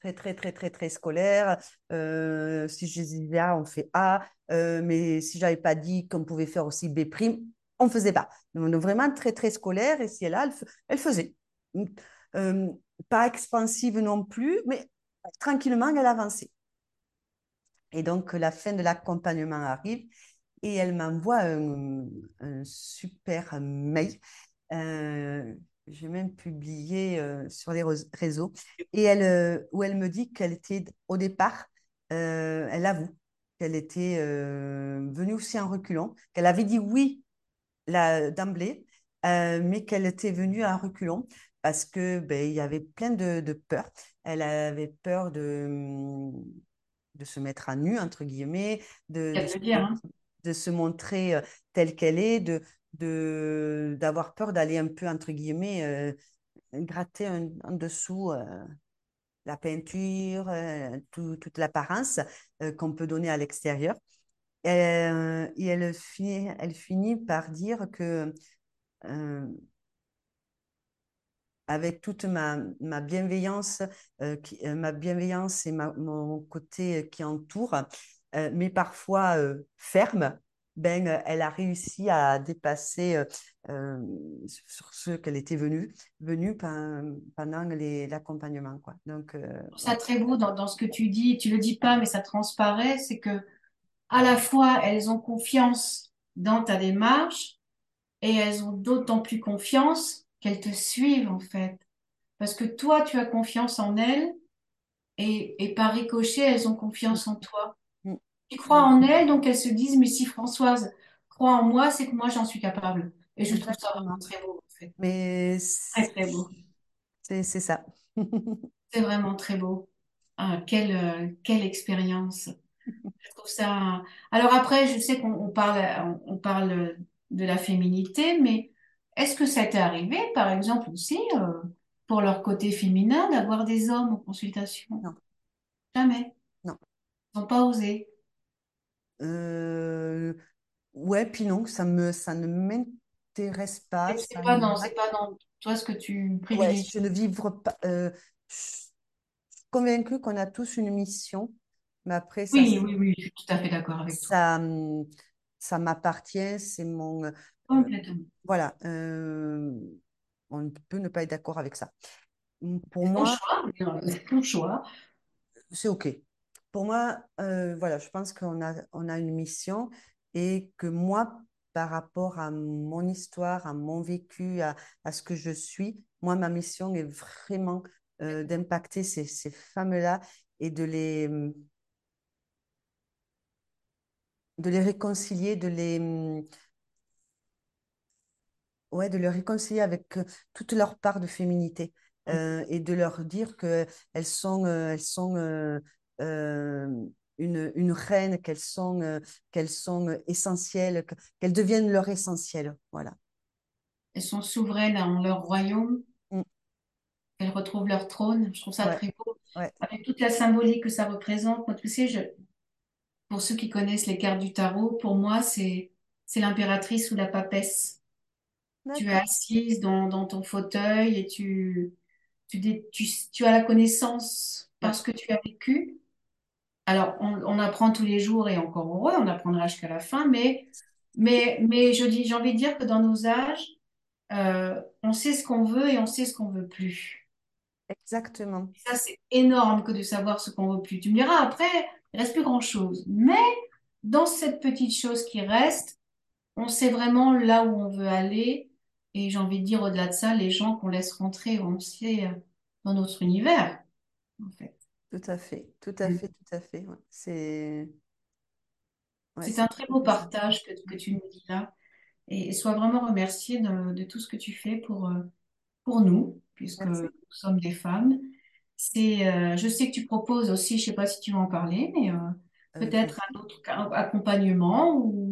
Très, 0.00 0.14
très, 0.14 0.34
très, 0.34 0.52
très, 0.52 0.70
très 0.70 0.88
scolaire. 0.88 1.58
Euh, 1.92 2.66
si 2.68 2.86
je 2.86 3.02
disais 3.02 3.38
A, 3.38 3.56
on 3.56 3.64
fait 3.66 3.90
A. 3.92 4.26
Mais 4.48 5.20
si 5.20 5.38
j'avais 5.38 5.56
pas 5.58 5.74
dit 5.74 6.08
qu'on 6.08 6.24
pouvait 6.24 6.46
faire 6.46 6.66
aussi 6.66 6.88
B', 6.88 7.06
on 7.78 7.84
ne 7.84 7.90
faisait 7.90 8.12
pas. 8.12 8.28
Donc, 8.54 8.74
vraiment 8.76 9.12
très, 9.12 9.32
très 9.32 9.50
scolaire. 9.50 10.00
Et 10.00 10.08
si 10.08 10.24
elle 10.24 10.34
a, 10.34 10.48
elle, 10.88 10.98
faisait. 10.98 11.34
pas 13.08 13.26
expansive 13.26 13.98
non 13.98 14.24
plus, 14.24 14.62
mais 14.66 14.88
tranquillement, 15.38 15.88
elle 15.88 16.06
avançait. 16.06 16.50
Et 17.92 18.02
donc, 18.02 18.32
la 18.32 18.50
fin 18.50 18.72
de 18.72 18.82
l'accompagnement 18.82 19.56
arrive 19.56 20.06
et 20.62 20.74
elle 20.74 20.94
m'envoie 20.94 21.42
un, 21.42 22.06
super 22.64 23.60
mail 23.60 24.18
euh, 24.72 25.54
j'ai 25.88 26.08
même 26.08 26.34
publié 26.34 27.18
euh, 27.18 27.48
sur 27.48 27.72
les 27.72 27.82
réseaux, 28.12 28.52
et 28.92 29.02
elle, 29.02 29.22
euh, 29.22 29.66
où 29.72 29.82
elle 29.82 29.96
me 29.96 30.08
dit 30.08 30.32
qu'elle 30.32 30.52
était 30.52 30.84
au 31.08 31.16
départ, 31.16 31.66
elle 32.10 32.86
avoue, 32.86 33.16
qu'elle 33.58 33.74
était 33.76 34.18
venue 34.18 35.34
aussi 35.34 35.58
en 35.60 35.68
reculant, 35.68 36.14
qu'elle 36.32 36.46
avait 36.46 36.64
dit 36.64 36.78
oui 36.78 37.24
d'emblée, 37.86 38.84
mais 39.24 39.84
qu'elle 39.86 40.06
était 40.06 40.32
venue 40.32 40.64
en 40.64 40.76
reculant 40.78 41.26
parce 41.62 41.84
que 41.84 42.18
ben, 42.20 42.48
il 42.48 42.54
y 42.54 42.60
avait 42.60 42.80
plein 42.80 43.10
de, 43.10 43.40
de 43.40 43.52
peur. 43.52 43.88
Elle 44.24 44.42
avait 44.42 44.94
peur 45.02 45.30
de, 45.30 45.68
de 47.20 47.26
se 47.26 47.40
mettre 47.40 47.68
à 47.70 47.76
nu, 47.76 47.98
entre 48.00 48.24
guillemets, 48.24 48.82
de, 49.10 49.36
de, 49.54 49.58
dire, 49.60 49.78
hein. 49.84 50.00
de 50.44 50.52
se 50.52 50.70
montrer 50.70 51.34
euh, 51.36 51.40
telle 51.72 51.96
qu'elle 51.96 52.18
est, 52.18 52.40
de 52.40 52.62
de 52.94 53.96
d'avoir 54.00 54.34
peur 54.34 54.52
d'aller 54.52 54.76
un 54.78 54.88
peu, 54.88 55.08
entre 55.08 55.30
guillemets, 55.32 55.84
euh, 55.84 56.12
gratter 56.82 57.26
un, 57.26 57.50
en 57.64 57.72
dessous 57.72 58.32
euh, 58.32 58.44
la 59.46 59.56
peinture, 59.56 60.48
euh, 60.48 60.98
tout- 61.10 61.36
toute 61.36 61.58
l'apparence 61.58 62.20
qu'on 62.78 62.92
peut 62.92 63.06
donner 63.06 63.30
à 63.30 63.36
l'extérieur. 63.36 63.96
Et, 64.64 64.70
et 64.70 65.66
elle 65.66 65.94
finit, 65.94 66.48
elle 66.58 66.74
finit 66.74 67.16
par 67.16 67.50
dire 67.50 67.88
que 67.92 68.34
avec 71.70 72.00
toute 72.00 72.24
ma, 72.24 72.58
ma 72.80 73.00
bienveillance, 73.00 73.82
euh, 74.22 74.36
qui- 74.36 74.58
euh, 74.66 74.74
ma 74.74 74.92
bienveillance 74.92 75.66
et 75.66 75.72
ma- 75.72 75.92
mon 75.94 76.40
côté 76.40 77.08
qui 77.10 77.24
entoure, 77.24 77.74
euh, 78.36 78.50
mais 78.52 78.70
parfois 78.70 79.36
euh, 79.38 79.66
ferme, 79.76 80.38
ben, 80.76 81.06
euh, 81.08 81.18
elle 81.26 81.42
a 81.42 81.50
réussi 81.50 82.08
à 82.10 82.38
dépasser 82.38 83.16
euh, 83.16 83.24
euh, 83.70 83.98
sur 84.46 84.92
ce 84.94 85.12
qu'elle 85.12 85.36
était 85.36 85.56
venue, 85.56 85.94
venue 86.20 86.56
pen- 86.56 87.20
pendant 87.36 87.62
l'accompagnement, 87.64 88.78
quoi. 88.78 88.94
Donc, 89.06 89.34
euh, 89.34 89.62
Je 89.72 89.76
trouve 89.76 89.78
ça 89.78 89.96
ouais, 89.96 89.96
très 89.96 90.18
beau 90.18 90.36
dans, 90.36 90.54
dans 90.54 90.66
ce 90.66 90.76
que 90.76 90.84
tu 90.84 91.08
dis. 91.08 91.38
Tu 91.38 91.50
le 91.50 91.58
dis 91.58 91.76
pas, 91.76 91.96
mais 91.96 92.06
ça 92.06 92.20
transparaît. 92.20 92.98
C'est 92.98 93.18
que 93.20 93.40
à 94.10 94.22
la 94.22 94.36
fois 94.38 94.80
elles 94.84 95.10
ont 95.10 95.18
confiance 95.20 96.12
dans 96.36 96.64
ta 96.64 96.76
démarche 96.76 97.58
et 98.22 98.34
elles 98.36 98.64
ont 98.64 98.72
d'autant 98.72 99.20
plus 99.20 99.40
confiance 99.40 100.26
qu'elles 100.40 100.60
te 100.60 100.70
suivent 100.70 101.30
en 101.30 101.40
fait. 101.40 101.78
Parce 102.38 102.54
que 102.54 102.64
toi, 102.64 103.02
tu 103.02 103.18
as 103.18 103.26
confiance 103.26 103.78
en 103.80 103.96
elles 103.96 104.34
et, 105.18 105.62
et 105.64 105.74
par 105.74 105.92
ricochet, 105.94 106.42
elles 106.42 106.68
ont 106.68 106.76
confiance 106.76 107.26
en 107.28 107.36
toi. 107.36 107.76
mm, 108.04 108.16
Tu 108.50 108.58
crois 108.58 108.82
en 108.82 109.02
elles, 109.02 109.26
donc 109.28 109.46
elles 109.46 109.56
se 109.56 109.68
disent, 109.70 109.98
mais 109.98 110.06
si 110.06 110.26
Françoise 110.26 110.92
croit 111.28 111.52
en 111.52 111.64
moi, 111.64 111.90
c'est 111.90 112.08
que 112.08 112.14
moi 112.16 112.28
j'en 112.30 112.44
suis 112.46 112.60
capable. 112.60 113.12
Et 113.36 113.44
je 113.46 113.56
trouve 113.56 113.74
ça 113.78 113.90
vraiment 113.94 114.18
très 114.18 114.40
beau 114.42 114.58
en 114.58 114.70
fait. 114.78 114.94
Mais 114.98 115.58
Très 115.94 116.08
très 116.08 116.26
beau. 116.26 116.50
c'est 117.22 117.42
ça. 117.60 117.84
C'est 118.92 119.00
vraiment 119.00 119.34
très 119.36 119.56
beau. 119.56 119.88
Ah, 120.36 120.62
quelle, 120.66 120.92
euh, 120.96 121.28
quelle 121.44 121.62
expérience. 121.64 122.48
Je 123.20 123.30
trouve 123.36 123.48
ça. 123.50 124.02
Alors 124.32 124.54
après, 124.54 124.88
je 124.88 125.00
sais 125.00 125.20
qu'on 125.20 125.32
on 125.34 125.50
parle, 125.50 126.18
on 126.26 126.38
parle 126.38 126.96
de 127.30 127.44
la 127.44 127.58
féminité, 127.58 128.40
mais 128.40 128.69
est-ce 129.20 129.36
que 129.36 129.46
ça 129.46 129.66
t'est 129.66 129.78
arrivé, 129.78 130.18
par 130.34 130.50
exemple, 130.50 130.90
aussi, 130.90 131.18
euh, 131.36 131.62
pour 132.06 132.20
leur 132.22 132.42
côté 132.42 132.72
féminin, 132.72 133.30
d'avoir 133.30 133.64
des 133.64 133.90
hommes 133.90 134.14
en 134.14 134.16
consultation? 134.16 135.02
Non, 135.02 135.14
Jamais? 135.96 136.34
non. 136.64 136.78
Ils 137.34 137.40
n'ont 137.40 137.46
pas 137.48 137.64
osé? 137.64 138.08
Euh, 139.22 140.34
ouais, 140.94 141.26
puis 141.26 141.44
non, 141.46 141.66
ça 141.66 141.84
me, 141.84 142.12
ça 142.12 142.34
ne 142.34 142.46
m'intéresse 142.46 143.80
pas. 143.80 144.14
Et 144.14 144.18
C'est 144.18 144.34
Ça 144.34 144.42
pas 144.42 144.58
c'est 144.76 144.94
pas 144.94 145.10
dans 145.10 145.36
toi 145.60 145.74
ce 145.76 145.84
que 145.86 145.92
tu 145.92 146.38
ouais, 146.50 146.74
privilégies? 146.74 146.90
je 146.92 146.98
ne 146.98 147.08
vivre 147.08 147.50
pas. 147.50 147.76
euh, 147.84 148.10
je 148.48 148.54
suis 148.56 148.88
convaincue 149.70 150.20
qu'on 150.20 150.36
a 150.36 150.46
tous 150.46 150.76
une 150.76 150.90
mission, 150.90 151.52
mais 152.04 152.14
après, 152.14 152.46
ça, 152.46 152.62
Oui, 152.62 152.78
oui, 152.82 152.94
oui, 152.96 153.14
je 153.18 153.22
suis 153.22 153.32
tout 153.32 153.44
à 153.48 153.58
fait 153.58 153.68
d'accord 153.70 154.00
avec 154.00 154.20
toi. 154.22 154.36
ça, 154.38 154.56
hum, 154.56 155.06
ça 155.58 155.78
m'appartient, 155.78 156.58
c'est 156.60 156.84
mon. 156.84 157.32
Complètement. 157.70 158.24
voilà, 158.44 158.74
euh, 158.84 159.72
on 160.50 160.70
peut 160.88 160.98
ne 160.98 161.08
pas 161.08 161.22
être 161.22 161.30
d'accord 161.30 161.58
avec 161.58 161.76
ça. 161.76 161.92
Hum, 162.62 162.80
Pour 162.90 163.06
moi, 163.06 163.36
c'est 164.06 164.24
ton 164.26 164.42
choix. 164.42 164.82
c'est 165.70 165.88
OK. 165.88 166.08
Pour 166.72 166.84
moi, 166.84 167.18
euh, 167.40 167.76
voilà, 167.76 167.98
je 167.98 168.08
pense 168.10 168.32
qu'on 168.32 168.62
a, 168.62 168.74
on 168.92 169.08
a 169.08 169.18
une 169.18 169.32
mission 169.34 169.90
et 170.34 170.70
que 170.76 170.86
moi, 170.86 171.40
par 171.72 171.90
rapport 171.90 172.38
à 172.38 172.50
mon 172.50 173.06
histoire, 173.06 173.66
à 173.66 173.74
mon 173.74 174.02
vécu, 174.02 174.60
à, 174.60 174.76
à 175.04 175.12
ce 175.12 175.22
que 175.22 175.34
je 175.34 175.50
suis, 175.50 176.02
moi, 176.22 176.36
ma 176.36 176.48
mission 176.48 176.94
est 176.94 177.04
vraiment 177.04 177.82
euh, 178.22 178.44
d'impacter 178.44 179.02
ces, 179.02 179.24
ces 179.24 179.50
femmes-là 179.50 180.20
et 180.60 180.70
de 180.70 180.84
les, 180.84 181.28
de 184.58 184.70
les 184.70 184.80
réconcilier, 184.80 185.56
de 185.56 185.68
les, 185.68 185.98
ouais, 188.92 189.08
de 189.10 189.18
les 189.18 189.28
réconcilier 189.28 189.80
avec 189.80 190.16
euh, 190.16 190.24
toute 190.54 190.72
leur 190.72 190.98
part 190.98 191.20
de 191.20 191.26
féminité 191.26 191.92
euh, 192.28 192.64
et 192.68 192.80
de 192.80 192.92
leur 192.92 193.24
dire 193.24 193.56
que 193.56 193.86
elles 194.12 194.26
sont, 194.26 194.64
euh, 194.66 194.92
elles 194.92 195.00
sont 195.00 195.36
euh, 195.36 195.80
une, 197.38 197.72
une 197.74 197.92
reine, 197.92 198.40
qu'elles 198.40 198.58
sont, 198.58 199.20
qu'elles 199.52 199.70
sont 199.70 200.18
essentielles, 200.26 201.04
que- 201.06 201.14
qu'elles 201.40 201.52
deviennent 201.52 201.90
leur 201.90 202.08
essentiel. 202.08 202.76
Voilà. 202.92 203.14
Elles 204.14 204.22
sont 204.22 204.40
souveraines 204.40 204.96
en 204.96 205.20
leur 205.20 205.42
royaume, 205.42 206.04
Mm. 206.32 206.42
elles 207.40 207.50
retrouvent 207.50 207.88
leur 207.88 208.06
trône. 208.08 208.50
Je 208.54 208.60
trouve 208.60 208.72
ça 208.74 208.86
Ouais, 208.86 208.96
très 208.96 209.12
beau. 209.18 209.36
ouais. 209.56 209.72
Avec 209.80 210.04
toute 210.04 210.20
la 210.20 210.30
symbolique 210.30 210.84
que 210.84 210.88
ça 210.88 211.06
représente. 211.06 211.66
Moi, 211.66 211.74
tu 211.74 211.88
sais, 211.88 212.06
je, 212.08 212.20
pour 213.28 213.40
ceux 213.40 213.56
qui 213.56 213.68
connaissent 213.70 214.06
les 214.06 214.18
cartes 214.18 214.40
du 214.40 214.52
tarot, 214.52 214.92
pour 215.00 215.14
moi, 215.16 215.42
c'est, 215.42 215.90
c'est 216.26 216.40
l'impératrice 216.40 217.10
ou 217.10 217.16
la 217.16 217.26
papesse. 217.26 217.99
Tu 218.92 219.06
es 219.08 219.14
assise 219.14 219.80
dans, 219.80 220.06
dans 220.08 220.26
ton 220.26 220.42
fauteuil 220.42 221.18
et 221.18 221.26
tu, 221.26 221.94
tu, 222.48 222.60
tu, 222.92 223.04
tu 223.32 223.44
as 223.44 223.52
la 223.52 223.62
connaissance 223.64 224.70
parce 224.80 225.02
que 225.02 225.12
tu 225.12 225.30
as 225.32 225.40
vécu. 225.44 226.00
Alors, 226.86 227.16
on, 227.20 227.42
on 227.44 227.58
apprend 227.58 227.92
tous 227.92 228.04
les 228.04 228.18
jours 228.20 228.48
et 228.48 228.58
encore 228.58 228.86
heureux, 228.88 229.14
on 229.18 229.26
apprendra 229.28 229.66
jusqu'à 229.68 229.88
la 229.88 230.00
fin, 230.00 230.26
mais, 230.26 230.68
mais, 231.16 231.58
mais 231.68 231.92
je 231.94 232.04
dis, 232.06 232.24
j'ai 232.24 232.34
envie 232.34 232.52
de 232.54 232.58
dire 232.58 232.78
que 232.78 232.84
dans 232.84 233.00
nos 233.00 233.26
âges, 233.26 233.66
euh, 234.32 234.80
on 235.02 235.12
sait 235.12 235.34
ce 235.34 235.44
qu'on 235.44 235.64
veut 235.64 235.88
et 235.90 235.98
on 235.98 236.06
sait 236.06 236.26
ce 236.26 236.34
qu'on 236.34 236.50
veut 236.50 236.68
plus. 236.68 237.28
exactement. 237.88 238.68
Et 238.74 238.78
ça, 238.80 238.96
c'est 238.96 239.18
énorme 239.30 239.82
que 239.84 239.92
de 239.92 240.02
savoir 240.02 240.40
ce 240.40 240.50
qu'on 240.50 240.74
veut 240.74 240.82
plus. 240.82 241.00
Tu 241.00 241.10
me 241.10 241.14
diras, 241.14 241.36
après, 241.42 241.68
il 242.12 242.20
reste 242.20 242.32
plus 242.34 242.42
grand-chose. 242.42 243.04
Mais 243.08 243.34
dans 244.02 244.26
cette 244.26 244.60
petite 244.62 244.94
chose 244.94 245.24
qui 245.26 245.40
reste, 245.40 245.98
on 246.56 246.68
sait 246.68 246.90
vraiment 246.90 247.34
là 247.34 247.64
où 247.64 247.80
on 247.82 247.90
veut 247.90 248.08
aller. 248.08 248.69
Et 249.14 249.30
j'ai 249.30 249.38
envie 249.38 249.60
de 249.60 249.64
dire, 249.64 249.82
au-delà 249.82 250.06
de 250.06 250.12
ça, 250.12 250.34
les 250.34 250.50
gens 250.50 250.76
qu'on 250.76 250.88
laisse 250.88 251.12
rentrer, 251.12 251.58
on 251.58 251.78
sait, 251.78 252.26
euh, 252.26 252.32
dans 252.84 252.94
notre 252.94 253.22
univers, 253.22 253.82
en 254.44 254.50
fait. 254.50 254.76
Tout 255.10 255.20
à 255.26 255.38
fait, 255.38 255.66
tout 255.80 255.94
à 255.98 256.08
fait, 256.08 256.28
tout 256.28 256.52
à 256.52 256.60
fait. 256.60 256.86
ouais. 256.86 256.96
C'est 257.10 257.88
ouais, 259.36 259.44
C'est 259.44 259.52
c'est 259.52 259.60
un 259.60 259.66
très 259.66 259.86
beau 259.86 260.00
partage 260.00 260.62
que, 260.62 260.70
que 260.88 260.96
tu 260.96 261.14
nous 261.14 261.22
dis 261.30 261.44
là. 261.48 261.74
Et, 262.28 262.52
sois 262.52 262.74
vraiment 262.74 263.06
remercié 263.06 263.60
de, 263.60 263.92
de 263.92 264.04
tout 264.04 264.20
ce 264.20 264.28
que 264.28 264.36
tu 264.36 264.52
fais 264.52 264.76
pour, 264.76 265.08
euh, 265.08 265.20
pour 265.82 266.00
nous, 266.02 266.40
puisque 266.54 266.84
nous 266.84 267.10
sommes 267.28 267.58
des 267.58 267.72
femmes. 267.72 268.20
C'est, 268.76 269.26
euh, 269.26 269.56
je 269.56 269.68
sais 269.68 269.88
que 269.90 269.94
tu 269.94 270.06
proposes 270.06 270.50
aussi, 270.50 270.78
je 270.78 270.86
sais 270.86 270.94
pas 270.94 271.06
si 271.06 271.20
tu 271.20 271.32
veux 271.32 271.38
en 271.38 271.46
parler, 271.46 271.90
mais 271.94 272.10
euh, 272.12 272.16
peut-être 272.74 273.20
un 273.28 273.38
autre 273.38 273.60
accompagnement 273.92 274.96
ou, 274.96 275.29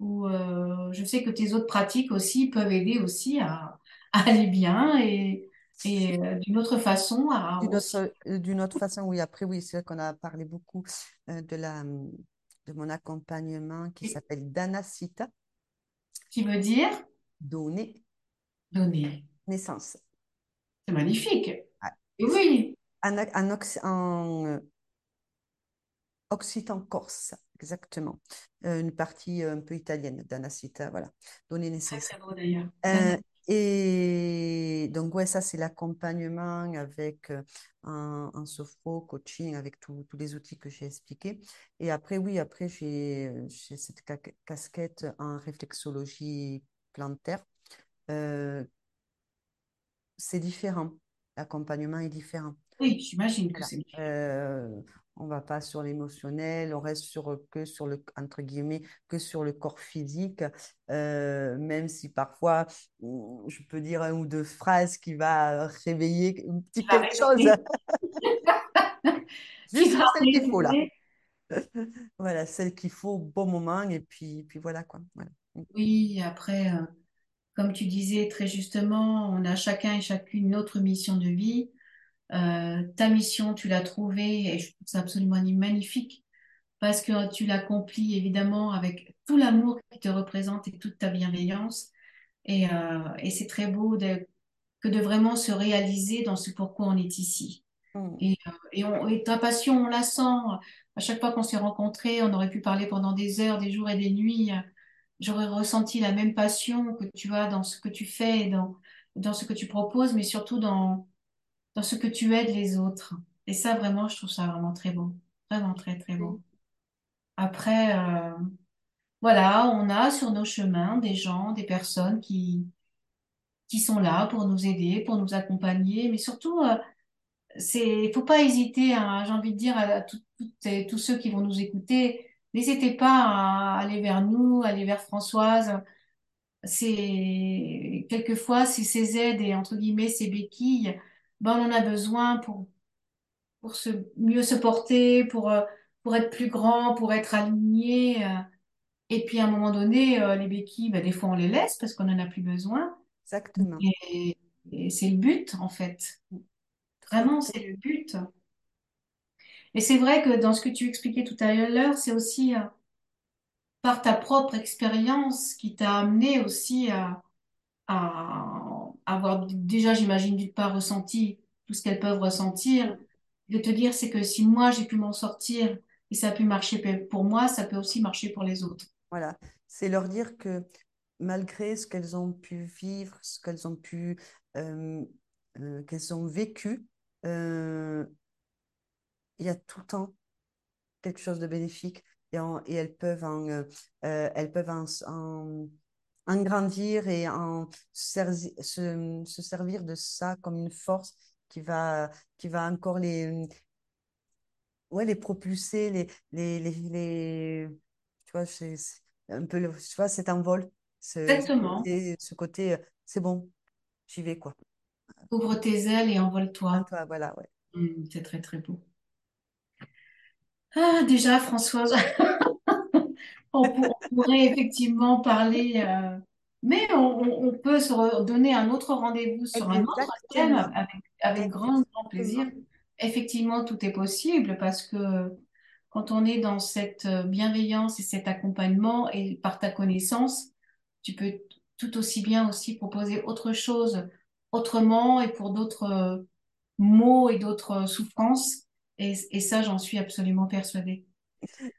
ou 0.00 0.26
euh, 0.28 0.92
je 0.92 1.04
sais 1.04 1.22
que 1.24 1.30
tes 1.30 1.54
autres 1.54 1.66
pratiques 1.66 2.12
aussi 2.12 2.48
peuvent 2.50 2.72
aider 2.72 2.98
aussi 2.98 3.40
à, 3.40 3.78
à 4.12 4.20
aller 4.28 4.46
bien 4.48 4.98
et, 5.00 5.50
et 5.84 6.18
euh, 6.22 6.38
d'une 6.40 6.58
autre 6.58 6.78
façon 6.78 7.30
à 7.30 7.62
D'une 7.62 7.74
aussi, 7.74 7.96
autre, 7.96 8.12
euh, 8.26 8.38
d'une 8.38 8.60
autre 8.60 8.76
façon, 8.76 9.02
oui. 9.02 9.20
Après, 9.20 9.44
oui, 9.46 9.62
c'est 9.62 9.78
vrai 9.78 9.84
qu'on 9.84 9.98
a 9.98 10.12
parlé 10.14 10.44
beaucoup 10.44 10.84
euh, 11.30 11.40
de 11.42 11.56
la, 11.56 11.82
de 11.84 12.72
mon 12.74 12.88
accompagnement 12.90 13.90
qui 13.90 14.04
s'appelle 14.06 14.52
Danacita, 14.52 15.28
qui 16.30 16.42
veut 16.44 16.58
dire? 16.60 16.90
Donner 17.40 18.04
donner. 18.72 19.24
naissance. 19.48 19.96
C'est 20.86 20.94
magnifique. 20.94 21.50
Ah, 21.80 21.92
Et 22.18 22.24
oui, 22.24 22.76
En, 23.02 23.16
en, 23.18 23.50
occ- 23.56 23.78
en, 23.84 24.44
euh, 24.46 24.60
occitan-corse, 26.30 27.34
exactement. 27.60 28.20
Euh, 28.64 28.80
une 28.80 28.92
partie 28.92 29.42
euh, 29.42 29.52
un 29.54 29.60
peu 29.60 29.74
italienne, 29.74 30.24
Danacita, 30.28 30.90
voilà. 30.90 31.10
Donner 31.50 31.70
naissance. 31.70 32.08
très 32.08 32.18
beau 32.18 32.32
d'ailleurs. 32.32 32.68
Euh, 32.84 33.16
et 33.48 34.88
donc, 34.92 35.14
ouais, 35.14 35.26
ça, 35.26 35.40
c'est 35.40 35.56
l'accompagnement 35.56 36.72
avec 36.74 37.30
un, 37.84 38.30
un 38.34 38.46
sophro, 38.46 39.00
coaching, 39.02 39.54
avec 39.54 39.78
tous 39.80 40.06
les 40.18 40.34
outils 40.34 40.58
que 40.58 40.68
j'ai 40.68 40.86
expliqués. 40.86 41.40
Et 41.80 41.90
après, 41.90 42.18
oui, 42.18 42.38
après, 42.38 42.68
j'ai 42.68 43.32
cette 43.48 44.02
ca- 44.06 44.18
casquette 44.44 45.06
en 45.18 45.38
réflexologie 45.38 46.62
plantaire. 46.92 47.44
Euh, 48.10 48.64
c'est 50.18 50.40
différent. 50.40 50.92
L'accompagnement 51.36 51.98
est 51.98 52.08
différent. 52.08 52.54
Oui, 52.80 53.00
j'imagine 53.00 53.52
que 53.52 53.64
c'est 53.64 53.82
Euh, 53.98 54.68
On 55.18 55.26
va 55.26 55.40
pas 55.40 55.60
sur 55.62 55.82
l'émotionnel, 55.82 56.74
on 56.74 56.80
reste 56.80 57.04
sur 57.04 57.40
que 57.50 57.64
sur 57.64 57.86
le 57.86 58.04
entre 58.16 58.42
guillemets 58.42 58.82
que 59.08 59.18
sur 59.18 59.44
le 59.44 59.52
corps 59.52 59.80
physique, 59.80 60.44
euh, 60.90 61.56
même 61.58 61.88
si 61.88 62.10
parfois 62.10 62.66
je 63.00 63.62
peux 63.68 63.80
dire 63.80 64.02
un 64.02 64.12
ou 64.12 64.26
deux 64.26 64.44
phrases 64.44 64.98
qui 64.98 65.14
va 65.14 65.68
réveiller 65.84 66.44
un 66.48 66.60
petit 66.60 66.86
quelque 66.86 67.16
chose. 67.16 67.40
Juste 69.72 69.96
celle 70.14 70.28
qu'il 70.32 70.50
faut 70.50 70.60
là. 70.60 70.70
voilà, 72.18 72.44
celle 72.44 72.74
qu'il 72.74 72.90
faut 72.90 73.14
au 73.14 73.18
bon 73.18 73.46
moment 73.46 73.82
et 73.88 74.00
puis 74.00 74.44
puis 74.44 74.58
voilà 74.58 74.82
quoi. 74.84 75.00
Voilà. 75.14 75.30
Oui, 75.74 76.20
après, 76.22 76.72
euh, 76.72 76.82
comme 77.56 77.72
tu 77.72 77.86
disais 77.86 78.28
très 78.28 78.46
justement, 78.46 79.30
on 79.30 79.44
a 79.44 79.56
chacun 79.56 79.94
et 79.94 80.02
chacune 80.02 80.50
notre 80.50 80.78
mission 80.78 81.16
de 81.16 81.28
vie. 81.28 81.70
Euh, 82.32 82.82
ta 82.96 83.08
mission, 83.08 83.54
tu 83.54 83.68
l'as 83.68 83.80
trouvée 83.80 84.54
et 84.54 84.58
je 84.58 84.72
trouve 84.72 84.86
ça 84.86 84.98
absolument 84.98 85.42
magnifique 85.42 86.24
parce 86.80 87.00
que 87.00 87.32
tu 87.32 87.46
l'accomplis 87.46 88.16
évidemment 88.16 88.72
avec 88.72 89.16
tout 89.26 89.38
l'amour 89.38 89.80
qui 89.90 89.98
te 90.00 90.08
représente 90.08 90.68
et 90.68 90.78
toute 90.78 90.98
ta 90.98 91.08
bienveillance. 91.08 91.88
Et, 92.44 92.68
euh, 92.68 93.08
et 93.18 93.30
c'est 93.30 93.46
très 93.46 93.68
beau 93.68 93.96
de, 93.96 94.28
que 94.80 94.88
de 94.88 95.00
vraiment 95.00 95.34
se 95.34 95.50
réaliser 95.50 96.22
dans 96.24 96.36
ce 96.36 96.50
pourquoi 96.50 96.86
on 96.88 96.96
est 96.98 97.18
ici. 97.18 97.64
Mm. 97.94 98.16
Et, 98.20 98.36
euh, 98.46 98.50
et, 98.72 98.84
on, 98.84 99.08
et 99.08 99.22
ta 99.22 99.38
passion, 99.38 99.84
on 99.84 99.88
la 99.88 100.02
sent. 100.02 100.20
À 100.94 101.00
chaque 101.00 101.20
fois 101.20 101.32
qu'on 101.32 101.42
s'est 101.42 101.56
rencontrés, 101.56 102.22
on 102.22 102.32
aurait 102.34 102.50
pu 102.50 102.60
parler 102.60 102.86
pendant 102.86 103.12
des 103.12 103.40
heures, 103.40 103.58
des 103.58 103.70
jours 103.70 103.88
et 103.88 103.96
des 103.96 104.10
nuits. 104.10 104.50
J'aurais 105.20 105.46
ressenti 105.46 106.00
la 106.00 106.12
même 106.12 106.34
passion 106.34 106.94
que 106.94 107.04
tu 107.16 107.34
as 107.34 107.46
dans 107.48 107.62
ce 107.62 107.80
que 107.80 107.88
tu 107.88 108.04
fais, 108.06 108.48
dans, 108.50 108.76
dans 109.16 109.32
ce 109.34 109.44
que 109.46 109.52
tu 109.54 109.66
proposes, 109.68 110.14
mais 110.14 110.22
surtout 110.22 110.58
dans, 110.58 111.08
dans 111.76 111.82
ce 111.82 111.96
que 111.96 112.06
tu 112.08 112.34
aides 112.34 112.54
les 112.54 112.78
autres. 112.78 113.14
Et 113.46 113.54
ça, 113.54 113.76
vraiment, 113.76 114.08
je 114.08 114.16
trouve 114.16 114.30
ça 114.30 114.46
vraiment 114.48 114.72
très 114.74 114.92
beau. 114.92 115.14
Vraiment 115.50 115.74
très, 115.74 115.98
très 115.98 116.16
beau. 116.16 116.42
Après, 117.36 117.96
euh, 117.98 118.32
voilà, 119.22 119.68
on 119.70 119.90
a 119.90 120.10
sur 120.10 120.32
nos 120.32 120.44
chemins 120.44 120.98
des 120.98 121.14
gens, 121.14 121.52
des 121.52 121.64
personnes 121.64 122.20
qui, 122.20 122.66
qui 123.68 123.80
sont 123.80 123.98
là 123.98 124.26
pour 124.26 124.46
nous 124.46 124.66
aider, 124.66 125.02
pour 125.04 125.16
nous 125.16 125.34
accompagner, 125.34 126.08
mais 126.08 126.18
surtout, 126.18 126.60
euh, 126.62 126.76
c'est, 127.58 128.12
faut 128.14 128.24
pas 128.24 128.42
hésiter, 128.42 128.94
hein, 128.94 129.24
j'ai 129.26 129.32
envie 129.32 129.52
de 129.52 129.58
dire 129.58 129.78
à, 129.78 130.02
tout- 130.02 130.18
toutes 130.38 130.66
et 130.66 130.86
tous 130.88 130.98
ceux 130.98 131.18
qui 131.18 131.30
vont 131.30 131.42
nous 131.42 131.60
écouter, 131.60 132.26
n'hésitez 132.56 132.96
pas 132.96 133.08
à 133.76 133.80
aller 133.80 134.02
vers 134.02 134.22
nous, 134.26 134.62
aller 134.64 134.86
vers 134.86 135.02
Françoise. 135.02 135.80
C'est 136.64 138.06
quelquefois, 138.10 138.66
c'est 138.66 138.84
ces 138.84 139.16
aides 139.18 139.40
et 139.40 139.54
entre 139.54 139.76
guillemets 139.76 140.08
ces 140.08 140.28
béquilles, 140.30 141.00
ben 141.40 141.58
on 141.58 141.66
en 141.66 141.72
a 141.72 141.80
besoin 141.82 142.38
pour 142.38 142.68
pour 143.60 143.76
se 143.76 143.90
mieux 144.16 144.42
se 144.42 144.54
porter, 144.54 145.24
pour 145.24 145.50
euh, 145.50 145.62
pour 146.02 146.16
être 146.16 146.30
plus 146.30 146.48
grand, 146.48 146.94
pour 146.94 147.12
être 147.12 147.34
aligné. 147.34 148.24
euh. 148.24 148.28
Et 149.10 149.24
puis 149.26 149.40
à 149.40 149.46
un 149.46 149.50
moment 149.50 149.72
donné, 149.72 150.22
euh, 150.22 150.36
les 150.36 150.48
béquilles, 150.48 150.90
ben, 150.90 151.02
des 151.04 151.12
fois 151.12 151.30
on 151.30 151.34
les 151.36 151.48
laisse 151.48 151.76
parce 151.78 151.94
qu'on 151.94 152.08
en 152.08 152.18
a 152.18 152.26
plus 152.26 152.42
besoin. 152.42 152.96
Exactement. 153.24 153.78
Et, 153.80 154.36
et 154.72 154.90
c'est 154.90 155.10
le 155.10 155.16
but 155.18 155.54
en 155.60 155.68
fait. 155.68 156.20
À 157.10 157.16
Vraiment, 157.16 157.40
c'est 157.40 157.60
le 157.66 157.76
but. 157.76 158.16
Et 159.76 159.80
c'est 159.80 159.98
vrai 159.98 160.22
que 160.22 160.40
dans 160.40 160.54
ce 160.54 160.62
que 160.62 160.70
tu 160.70 160.88
expliquais 160.88 161.22
tout 161.22 161.36
à 161.38 161.52
l'heure, 161.52 161.98
c'est 161.98 162.12
aussi 162.12 162.54
euh, 162.54 162.60
par 163.82 164.00
ta 164.00 164.14
propre 164.14 164.54
expérience 164.54 165.54
qui 165.54 165.76
t'a 165.76 165.98
amené 165.98 166.42
aussi 166.42 166.88
à, 166.90 167.22
avoir 169.04 169.46
déjà, 169.46 169.92
j'imagine, 169.92 170.36
d'une 170.36 170.52
part 170.52 170.74
ressenti 170.74 171.38
tout 171.66 171.74
ce 171.74 171.82
qu'elles 171.82 172.00
peuvent 172.00 172.20
ressentir, 172.20 172.96
de 173.50 173.58
te 173.58 173.70
dire 173.70 173.92
c'est 173.92 174.10
que 174.10 174.22
si 174.22 174.46
moi 174.46 174.70
j'ai 174.70 174.86
pu 174.86 174.96
m'en 174.96 175.12
sortir 175.12 175.78
et 176.10 176.14
ça 176.14 176.28
a 176.28 176.32
pu 176.32 176.44
marcher 176.44 176.78
pour 177.10 177.22
moi, 177.22 177.46
ça 177.46 177.64
peut 177.64 177.76
aussi 177.76 178.00
marcher 178.00 178.30
pour 178.30 178.44
les 178.44 178.64
autres. 178.64 178.86
Voilà, 179.10 179.38
c'est 179.68 179.90
leur 179.90 180.08
dire 180.08 180.36
que 180.38 180.64
malgré 181.20 181.76
ce 181.76 181.86
qu'elles 181.86 182.16
ont 182.16 182.32
pu 182.32 182.64
vivre, 182.64 183.18
ce 183.20 183.38
qu'elles 183.40 183.68
ont 183.68 183.76
pu, 183.76 184.18
euh, 184.56 185.04
euh, 185.60 185.82
qu'elles 185.84 186.14
ont 186.14 186.26
vécu, 186.26 186.86
il 189.38 189.46
y 189.46 189.48
a 189.48 189.54
tout 189.54 189.80
le 189.80 189.86
temps 189.86 190.14
quelque 191.02 191.20
chose 191.20 191.40
de 191.40 191.46
bénéfique 191.46 192.04
et, 192.32 192.38
en- 192.38 192.62
et 192.66 192.74
elles 192.74 192.94
peuvent 192.94 193.24
en, 193.24 193.48
euh, 193.48 193.64
euh, 194.04 194.30
elles 194.34 194.52
peuvent 194.52 194.70
en, 194.70 194.84
en- 195.06 195.68
en 196.28 196.42
grandir 196.42 197.08
et 197.08 197.28
en 197.28 197.68
se, 197.92 199.22
se 199.24 199.42
servir 199.42 199.84
de 199.84 199.94
ça 199.94 200.36
comme 200.42 200.56
une 200.58 200.70
force 200.72 201.16
qui 201.48 201.60
va, 201.62 202.10
qui 202.38 202.48
va 202.48 202.66
encore 202.70 202.98
les, 202.98 203.48
ouais, 204.90 205.04
les 205.04 205.14
propulser, 205.14 205.90
les, 205.90 206.06
les, 206.32 206.60
les, 206.60 206.70
les- 206.72 207.68
tu 208.24 208.32
vois, 208.32 208.46
c'est 208.46 208.76
un 209.28 209.46
peu, 209.46 209.58
le- 209.58 209.72
tu 209.76 209.96
vois, 209.96 210.08
cet 210.08 210.28
envol, 210.28 210.70
ce, 211.00 211.36
Exactement. 211.36 211.86
côté, 211.86 212.16
ce 212.18 212.34
côté, 212.34 212.74
euh, 212.74 212.76
c'est 213.04 213.20
bon, 213.20 213.50
j'y 214.06 214.22
vais, 214.22 214.38
quoi. 214.38 214.54
Ouvre 215.30 215.54
tes 215.54 215.86
ailes 215.86 216.10
et 216.10 216.18
En 216.70 216.80
envole-toi. 216.80 216.84
toi, 216.84 217.04
voilà, 217.06 217.36
ouais. 217.38 217.48
Hum, 217.74 218.04
c'est 218.12 218.22
très 218.22 218.40
très 218.40 218.58
beau. 218.58 218.80
Ah, 220.76 221.02
déjà, 221.04 221.38
Françoise, 221.38 221.94
on, 223.52 223.62
pour- 223.62 223.98
on 224.10 224.14
pourrait 224.14 224.44
effectivement 224.44 225.20
parler, 225.20 225.82
euh, 225.84 226.18
mais 226.62 226.86
on, 226.92 227.52
peut 227.52 227.80
se 227.80 228.22
donner 228.24 228.52
un 228.52 228.70
autre 228.70 228.92
rendez-vous 228.92 229.46
sur 229.46 229.70
un 229.70 229.82
autre 229.82 230.06
thème 230.30 230.70
avec, 230.74 231.02
avec 231.22 231.48
grand, 231.48 231.82
grand 231.92 232.04
plaisir. 232.04 232.46
Effectivement, 232.98 233.64
tout 233.64 233.82
est 233.84 233.92
possible 233.92 234.58
parce 234.58 234.82
que 234.82 235.34
quand 235.88 236.12
on 236.12 236.26
est 236.26 236.40
dans 236.40 236.58
cette 236.58 237.06
euh, 237.06 237.22
bienveillance 237.22 237.98
et 237.98 238.02
cet 238.02 238.28
accompagnement 238.28 239.10
et 239.10 239.36
par 239.36 239.58
ta 239.58 239.70
connaissance, 239.70 240.50
tu 241.02 241.14
peux 241.14 241.32
tout 241.78 241.96
aussi 241.96 242.20
bien 242.20 242.48
aussi 242.48 242.76
proposer 242.76 243.22
autre 243.22 243.54
chose 243.54 244.06
autrement 244.52 245.22
et 245.22 245.32
pour 245.32 245.52
d'autres 245.54 245.90
euh, 245.90 246.18
maux 246.78 247.30
et 247.30 247.38
d'autres 247.38 247.86
souffrances. 247.86 248.65
Et, 248.98 249.14
et 249.30 249.40
ça, 249.40 249.62
j'en 249.62 249.78
suis 249.78 249.98
absolument 249.98 250.46
persuadée. 250.46 251.04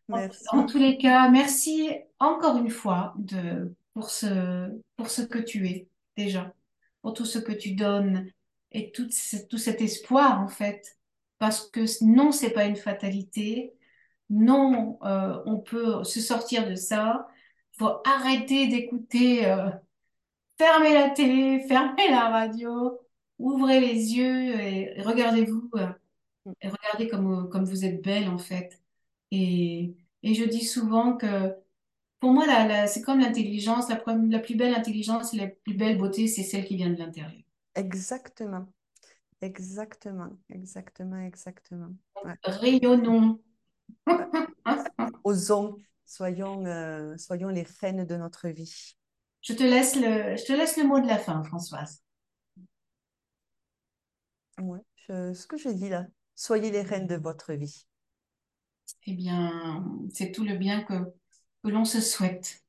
En, 0.10 0.66
tous 0.66 0.78
les 0.78 0.98
cas, 0.98 1.30
merci 1.30 1.90
encore 2.20 2.58
une 2.58 2.70
fois 2.70 3.14
de, 3.18 3.74
pour 3.94 4.10
ce, 4.10 4.70
pour 4.96 5.10
ce 5.10 5.22
que 5.22 5.40
tu 5.40 5.68
es 5.68 5.88
déjà, 6.16 6.54
pour 7.02 7.14
tout 7.14 7.26
ce 7.26 7.40
que 7.40 7.52
tu 7.52 7.74
donnes 7.74 8.30
et 8.72 8.92
tout, 8.92 9.10
ce- 9.12 9.38
tout 9.48 9.58
cet 9.58 9.82
espoir 9.82 10.42
en 10.42 10.48
fait. 10.48 10.98
Parce 11.40 11.70
que 11.70 11.82
non, 12.06 12.32
c'est 12.32 12.52
pas 12.52 12.66
une 12.66 12.76
fatalité. 12.76 13.74
Non, 14.30 15.00
euh, 15.04 15.42
on 15.46 15.58
peut 15.60 16.04
se 16.04 16.20
sortir 16.22 16.68
de 16.70 16.76
ça. 16.76 17.28
Faut 17.78 17.92
arrêter 18.06 18.68
d'écouter, 18.68 19.46
euh, 19.48 19.70
fermer 20.58 20.94
la 20.94 21.10
télé, 21.12 21.60
fermer 21.68 22.10
la 22.10 22.30
radio, 22.30 23.00
ouvrez 23.40 23.80
les 23.80 24.14
yeux 24.16 24.60
et 24.60 25.02
regardez-vous. 25.02 25.70
euh, 25.76 25.88
et 26.62 26.70
regardez 26.70 27.08
comme, 27.08 27.50
comme 27.50 27.66
vous 27.66 27.86
êtes 27.86 28.04
belle 28.04 28.30
en 28.30 28.38
fait. 28.38 28.82
Et, 29.32 29.96
et 30.24 30.34
je 30.34 30.44
dis 30.46 30.66
souvent 30.66 31.18
que 31.18 31.54
pour 32.20 32.32
moi, 32.34 32.46
la, 32.48 32.68
la- 32.68 32.88
c'est 32.88 33.02
comme 33.02 33.20
l'intelligence, 33.20 33.90
la, 33.90 33.98
plus 34.40 34.56
belle 34.56 34.76
intelligence 34.76 35.34
et 35.34 35.38
la 35.38 35.48
plus 35.48 35.76
belle 35.76 35.98
beauté, 35.98 36.28
c'est 36.28 36.44
celle 36.44 36.66
qui 36.66 36.78
vient 36.78 36.90
de 36.90 36.98
l'intérieur. 37.00 37.42
Exactement, 37.76 38.68
exactement, 39.42 40.32
exactement, 40.50 41.22
exactement. 41.26 41.94
Ouais. 42.26 42.34
Rayonnons. 42.44 43.40
Osons, 45.24 45.78
soyons, 46.06 46.66
euh, 46.66 47.18
soyons 47.18 47.50
les 47.50 47.64
reines 47.82 48.06
de 48.06 48.16
notre 48.16 48.48
vie. 48.50 48.96
Je 49.42 49.54
te 49.54 49.64
laisse 49.64 49.96
le, 49.96 50.36
je 50.38 50.46
te 50.46 50.54
laisse 50.54 50.78
le 50.78 50.84
mot 50.84 51.00
de 51.00 51.08
la 51.08 51.18
fin, 51.18 51.44
Françoise. 51.44 52.04
Ouais, 54.60 54.80
je- 55.08 55.34
ce 55.34 55.48
que 55.48 55.58
je 55.58 55.70
dis 55.70 55.90
là, 55.90 56.06
soyez 56.38 56.72
les 56.72 56.84
reines 56.84 57.08
de 57.08 57.16
votre 57.16 57.52
vie. 57.52 57.86
Eh 59.06 59.14
bien, 59.14 59.86
c'est 60.14 60.32
tout 60.32 60.46
le 60.46 60.56
bien 60.56 60.84
que, 60.84 60.94
que 61.64 61.70
l'on 61.70 61.84
se 61.84 62.00
souhaite. 62.00 62.64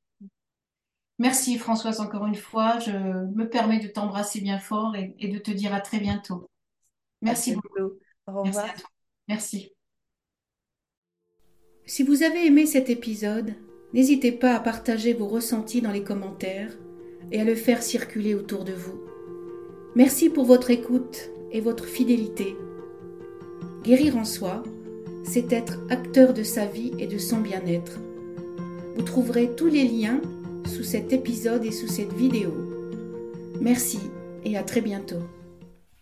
Merci, 1.17 1.57
Françoise, 1.57 2.01
encore 2.01 2.25
une 2.25 2.35
fois. 2.35 2.79
Je 2.79 2.91
me 2.91 3.47
permets 3.47 3.79
de 3.79 3.87
t'embrasser 3.87 4.41
bien 4.41 4.59
fort 4.59 4.95
et, 4.95 5.15
et 5.19 5.29
de 5.29 5.37
te 5.37 5.51
dire 5.51 5.73
à 5.73 5.81
très 5.81 5.99
bientôt. 5.99 6.49
Merci 7.21 7.55
beaucoup. 7.55 7.99
Au 8.27 8.43
Merci 8.43 8.59
revoir. 8.59 8.65
à 8.65 8.79
toi. 8.79 8.89
Merci. 9.27 9.71
Si 11.85 12.03
vous 12.03 12.23
avez 12.23 12.45
aimé 12.45 12.65
cet 12.65 12.89
épisode, 12.89 13.53
n'hésitez 13.93 14.31
pas 14.31 14.55
à 14.55 14.59
partager 14.59 15.13
vos 15.13 15.27
ressentis 15.27 15.81
dans 15.81 15.91
les 15.91 16.03
commentaires 16.03 16.73
et 17.31 17.41
à 17.41 17.43
le 17.43 17.55
faire 17.55 17.83
circuler 17.83 18.33
autour 18.33 18.63
de 18.63 18.73
vous. 18.73 18.99
Merci 19.95 20.29
pour 20.29 20.45
votre 20.45 20.69
écoute 20.69 21.29
et 21.51 21.61
votre 21.61 21.85
fidélité. 21.85 22.55
Guérir 23.83 24.17
en 24.17 24.25
soi, 24.25 24.63
c'est 25.23 25.53
être 25.53 25.79
acteur 25.89 26.33
de 26.33 26.43
sa 26.43 26.65
vie 26.65 26.91
et 26.99 27.07
de 27.07 27.17
son 27.17 27.37
bien-être. 27.37 27.99
Vous 28.95 29.03
trouverez 29.03 29.51
tous 29.55 29.67
les 29.67 29.85
liens 29.85 30.19
sous 30.65 30.83
cet 30.83 31.13
épisode 31.13 31.63
et 31.63 31.71
sous 31.71 31.87
cette 31.87 32.13
vidéo. 32.13 32.53
Merci 33.61 33.99
et 34.43 34.57
à 34.57 34.63
très 34.63 34.81
bientôt. 34.81 35.21